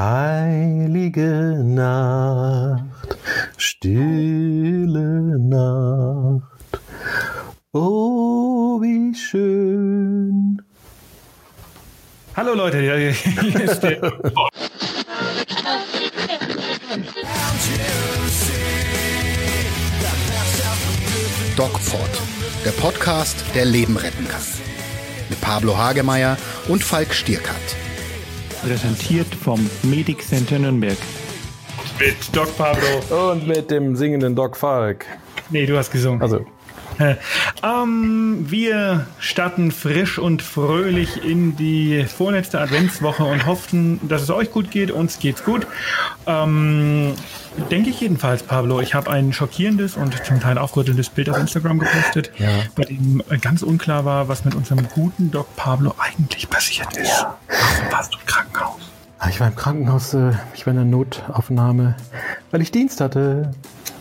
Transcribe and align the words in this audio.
Heilige 0.00 1.60
Nacht, 1.64 3.18
stille 3.56 5.36
Nacht, 5.40 6.80
oh 7.72 8.80
wie 8.80 9.12
schön. 9.12 10.62
Hallo 12.36 12.54
Leute, 12.54 12.78
hier 12.78 13.08
ist 13.60 13.80
der 13.80 13.98
DocPod, 21.56 22.00
der 22.64 22.70
Podcast, 22.70 23.44
der 23.52 23.64
Leben 23.64 23.96
retten 23.96 24.28
kann. 24.28 24.42
Mit 25.28 25.40
Pablo 25.40 25.76
Hagemeier 25.76 26.36
und 26.68 26.84
Falk 26.84 27.12
Stierkat. 27.12 27.87
Präsentiert 28.62 29.34
vom 29.34 29.68
Medic 29.82 30.22
Center 30.26 30.58
Nürnberg. 30.58 30.96
Mit 31.98 32.16
Doc 32.34 32.56
Pablo. 32.56 33.30
Und 33.30 33.46
mit 33.46 33.70
dem 33.70 33.96
singenden 33.96 34.34
Doc 34.34 34.56
Falk. 34.56 35.06
Nee, 35.50 35.66
du 35.66 35.76
hast 35.76 35.90
gesungen. 35.90 36.20
Also, 36.22 36.44
Ähm, 37.62 38.46
wir 38.50 39.06
starten 39.20 39.70
frisch 39.70 40.18
und 40.18 40.42
fröhlich 40.42 41.22
in 41.24 41.54
die 41.56 42.04
vorletzte 42.04 42.60
Adventswoche 42.60 43.22
und 43.22 43.46
hoffen, 43.46 44.00
dass 44.08 44.22
es 44.22 44.30
euch 44.30 44.50
gut 44.50 44.72
geht. 44.72 44.90
Uns 44.90 45.20
geht's 45.20 45.44
gut. 45.44 45.64
Ähm, 46.26 47.14
denke 47.70 47.90
ich 47.90 48.00
jedenfalls, 48.00 48.42
Pablo. 48.42 48.80
Ich 48.80 48.94
habe 48.94 49.10
ein 49.12 49.32
schockierendes 49.32 49.96
und 49.96 50.24
zum 50.26 50.40
Teil 50.40 50.58
aufrüttelndes 50.58 51.08
Bild 51.10 51.30
auf 51.30 51.38
Instagram 51.38 51.78
gepostet, 51.78 52.32
Ja. 52.36 52.48
bei 52.74 52.82
dem 52.84 53.22
ganz 53.42 53.62
unklar 53.62 54.04
war, 54.04 54.26
was 54.26 54.44
mit 54.44 54.56
unserem 54.56 54.88
guten 54.88 55.30
Doc 55.30 55.54
Pablo 55.54 55.94
eigentlich 55.98 56.50
passiert 56.50 56.96
ist. 56.96 57.24
Warum 57.48 57.92
warst 57.92 58.12
du 58.12 58.18
ich 59.28 59.40
war 59.40 59.48
im 59.48 59.56
Krankenhaus, 59.56 60.14
äh, 60.14 60.32
ich 60.54 60.66
war 60.66 60.72
in 60.72 60.76
der 60.76 60.84
Notaufnahme, 60.84 61.96
weil 62.50 62.62
ich 62.62 62.70
Dienst 62.70 63.00
hatte. 63.00 63.50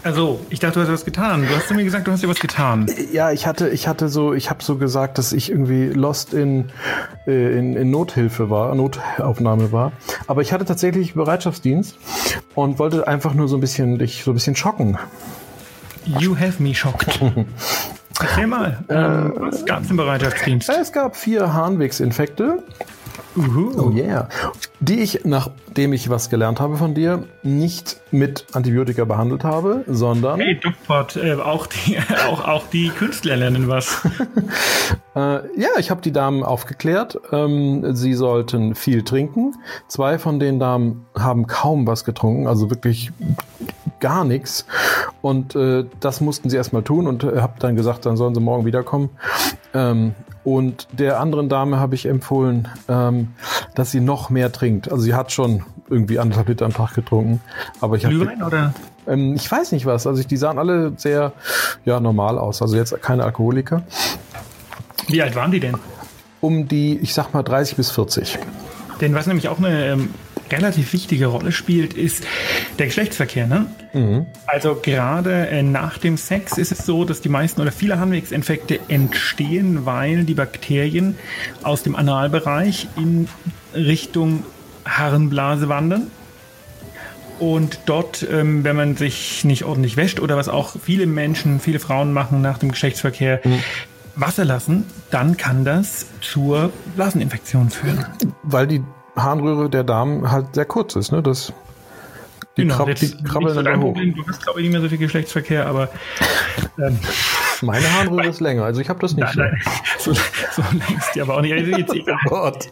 Also, 0.04 0.40
ich 0.50 0.60
dachte, 0.60 0.76
du 0.76 0.82
hast 0.82 0.92
was 0.92 1.06
getan. 1.06 1.42
Du 1.42 1.56
hast 1.56 1.70
mir 1.72 1.84
gesagt, 1.84 2.08
du 2.08 2.12
hast 2.12 2.24
dir 2.24 2.30
was 2.30 2.40
getan. 2.40 2.86
Ja, 3.12 3.32
ich 3.32 3.48
hatte, 3.48 3.68
ich 3.70 3.88
hatte 3.88 4.10
so, 4.10 4.34
ich 4.34 4.50
habe 4.50 4.64
so 4.64 4.78
gesagt, 4.78 5.18
dass 5.18 5.34
ich 5.34 5.50
irgendwie 5.50 5.88
lost 5.88 6.34
in, 6.34 6.70
äh, 7.26 7.58
in, 7.58 7.76
in 7.76 7.90
Nothilfe 7.90 8.50
war, 8.50 8.74
Notaufnahme 8.76 9.72
war. 9.72 9.92
Aber 10.28 10.42
ich 10.42 10.54
hatte 10.54 10.66
tatsächlich 10.66 11.16
Bereitschaftsdienst 11.16 11.98
und 12.56 12.80
wollte 12.80 13.08
einfach 13.08 13.34
nur 13.34 13.48
so 13.48 13.58
ein 13.58 13.60
bisschen 13.60 13.98
dich 13.98 14.24
so 14.24 14.32
ein 14.32 14.36
bisschen 14.36 14.56
schocken. 14.56 14.98
You 16.06 16.38
have 16.38 16.62
me 16.64 16.74
shocked. 16.74 17.20
Erzähl 18.22 18.48
mal, 18.48 18.84
ähm, 18.90 19.34
was 19.38 19.66
gab's 19.66 19.90
im 19.90 19.98
Bereitschaftsdienst? 19.98 20.70
Es 20.70 20.94
gab 20.94 21.18
vier 21.18 21.54
Harnwegsinfekte. 21.54 22.64
Uhu. 23.38 23.72
Oh 23.78 23.92
yeah. 23.92 24.28
Die 24.80 25.00
ich, 25.00 25.22
nachdem 25.24 25.94
ich 25.94 26.10
was 26.10 26.30
gelernt 26.30 26.60
habe 26.60 26.78
von 26.78 26.96
dir, 26.96 27.28
nicht 27.44 28.02
mit 28.12 28.46
Antibiotika 28.54 29.06
behandelt 29.06 29.44
habe, 29.44 29.84
sondern 29.88 30.40
Hey, 30.40 30.60
DocPod, 30.60 31.16
äh, 31.18 31.36
auch, 31.36 31.68
die, 31.68 31.98
auch, 32.28 32.48
auch 32.48 32.68
die 32.68 32.90
Künstler 32.90 33.38
lernen 33.38 33.68
was. 33.68 34.02
Äh, 35.16 35.60
ja, 35.60 35.70
ich 35.80 35.90
habe 35.90 36.00
die 36.02 36.12
Damen 36.12 36.44
aufgeklärt. 36.44 37.20
Ähm, 37.32 37.96
sie 37.96 38.14
sollten 38.14 38.76
viel 38.76 39.02
trinken. 39.02 39.56
Zwei 39.88 40.20
von 40.20 40.40
den 40.40 40.60
Damen 40.60 41.08
haben 41.18 41.48
kaum 41.48 41.88
was 41.88 42.06
getrunken, 42.06 42.46
also 42.46 42.70
wirklich 42.70 43.12
gar 44.00 44.26
nichts. 44.26 44.68
Und 45.24 45.56
äh, 45.56 45.86
das 46.00 46.22
mussten 46.22 46.52
sie 46.52 46.58
erstmal 46.58 46.84
tun 46.84 47.08
und 47.08 47.24
habe 47.24 47.54
dann 47.58 47.76
gesagt, 47.76 48.06
dann 48.06 48.16
sollen 48.16 48.36
sie 48.36 48.42
morgen 48.42 48.66
wiederkommen. 48.66 49.10
Ähm, 49.74 50.14
und 50.48 50.88
der 50.94 51.20
anderen 51.20 51.50
Dame 51.50 51.78
habe 51.78 51.94
ich 51.96 52.06
empfohlen, 52.06 52.70
ähm, 52.88 53.34
dass 53.76 53.92
sie 53.92 54.00
noch 54.00 54.30
mehr 54.30 54.50
trinkt. 54.50 54.90
Also 54.90 55.04
sie 55.04 55.14
hat 55.14 55.34
schon 55.34 55.66
irgendwie 55.90 56.20
anderthalb 56.20 56.48
Liter 56.48 56.64
am 56.64 56.72
Tag 56.72 56.94
getrunken. 56.94 57.42
Aber 57.82 57.98
ich 57.98 58.06
habe 58.06 58.16
Glühwein 58.16 58.42
oder? 58.42 58.74
ähm, 59.08 59.34
ich 59.36 59.52
weiß 59.52 59.74
nicht 59.74 59.86
was. 59.86 60.08
Also 60.08 60.22
ich, 60.22 60.28
die 60.28 60.38
sahen 60.38 60.58
alle 60.58 60.94
sehr 60.96 61.34
ja, 61.84 62.00
normal 62.00 62.38
aus. 62.40 62.62
Also 62.62 62.78
jetzt 62.78 62.98
keine 63.02 63.26
Alkoholiker. 63.26 63.84
Wie 65.10 65.22
alt 65.22 65.36
waren 65.36 65.52
die 65.52 65.60
denn? 65.60 65.76
Um 66.40 66.66
die, 66.66 66.98
ich 66.98 67.14
sag 67.14 67.34
mal, 67.34 67.44
30 67.44 67.76
bis 67.76 67.92
40. 67.92 68.40
Denn 69.02 69.14
was 69.14 69.28
nämlich 69.28 69.50
auch 69.50 69.58
eine 69.58 69.86
ähm, 69.86 70.14
relativ 70.52 70.94
wichtige 70.94 71.28
Rolle 71.28 71.52
spielt, 71.52 71.94
ist 71.94 72.26
der 72.80 72.88
Geschlechtsverkehr. 72.88 73.48
Ne? 73.48 73.68
Also 74.46 74.76
gerade 74.82 75.48
äh, 75.48 75.64
nach 75.64 75.98
dem 75.98 76.18
Sex 76.18 76.58
ist 76.58 76.72
es 76.72 76.86
so, 76.86 77.06
dass 77.06 77.22
die 77.22 77.30
meisten 77.30 77.62
oder 77.62 77.72
viele 77.72 78.00
Harnwegsinfekte 78.00 78.80
entstehen, 78.88 79.86
weil 79.86 80.24
die 80.24 80.34
Bakterien 80.34 81.18
aus 81.64 81.84
dem 81.84 81.96
Analbereich 81.96 82.88
in 82.96 83.28
Richtung 83.74 84.44
Harnblase 84.86 85.70
wandern. 85.70 86.12
Und 87.40 87.82
dort, 87.86 88.26
ähm, 88.32 88.64
wenn 88.64 88.76
man 88.76 88.96
sich 88.98 89.44
nicht 89.44 89.64
ordentlich 89.64 89.96
wäscht 89.96 90.20
oder 90.20 90.38
was 90.38 90.50
auch 90.50 90.76
viele 90.84 91.06
Menschen, 91.06 91.60
viele 91.60 91.80
Frauen 91.80 92.12
machen 92.12 92.42
nach 92.42 92.58
dem 92.58 92.72
Geschlechtsverkehr, 92.72 93.42
Wasser 94.16 94.46
lassen, 94.46 94.86
dann 95.12 95.38
kann 95.38 95.64
das 95.64 96.08
zur 96.22 96.72
Blaseninfektion 96.96 97.70
führen. 97.70 98.06
Weil 98.42 98.66
die 98.66 98.82
Harnröhre 99.18 99.70
der 99.70 99.84
Damen 99.84 100.32
halt 100.32 100.56
sehr 100.56 100.66
kurz 100.66 100.96
ist, 100.96 101.12
ne? 101.12 101.22
Das, 101.22 101.54
die, 102.58 102.68
krab, 102.68 102.88
jetzt 102.88 103.02
die 103.02 103.24
krabbeln 103.24 103.64
dann 103.64 103.78
hoch. 103.78 103.94
Problem. 103.94 104.16
Du 104.16 104.26
hast, 104.28 104.42
glaube 104.44 104.60
ich, 104.60 104.64
nicht 104.64 104.72
mehr 104.72 104.82
so 104.82 104.90
viel 104.90 104.98
Geschlechtsverkehr, 104.98 105.68
aber 105.68 105.90
ähm, 106.80 106.98
Meine 107.62 107.92
Harnröhre 107.94 108.28
ist 108.28 108.40
länger, 108.40 108.64
also 108.64 108.82
ich 108.82 108.90
habe 108.90 109.00
das 109.00 109.16
nicht 109.16 109.30
so. 109.30 109.40
nein, 109.40 109.62
so, 110.00 110.14
so 110.14 110.64
längst 110.90 111.16
ja 111.16 111.24
aber 111.24 111.38
auch 111.38 111.42
nicht. 111.42 111.54
Also 111.54 111.72
jetzt 111.72 111.94
egal. 111.94 112.18
Gott. 112.26 112.68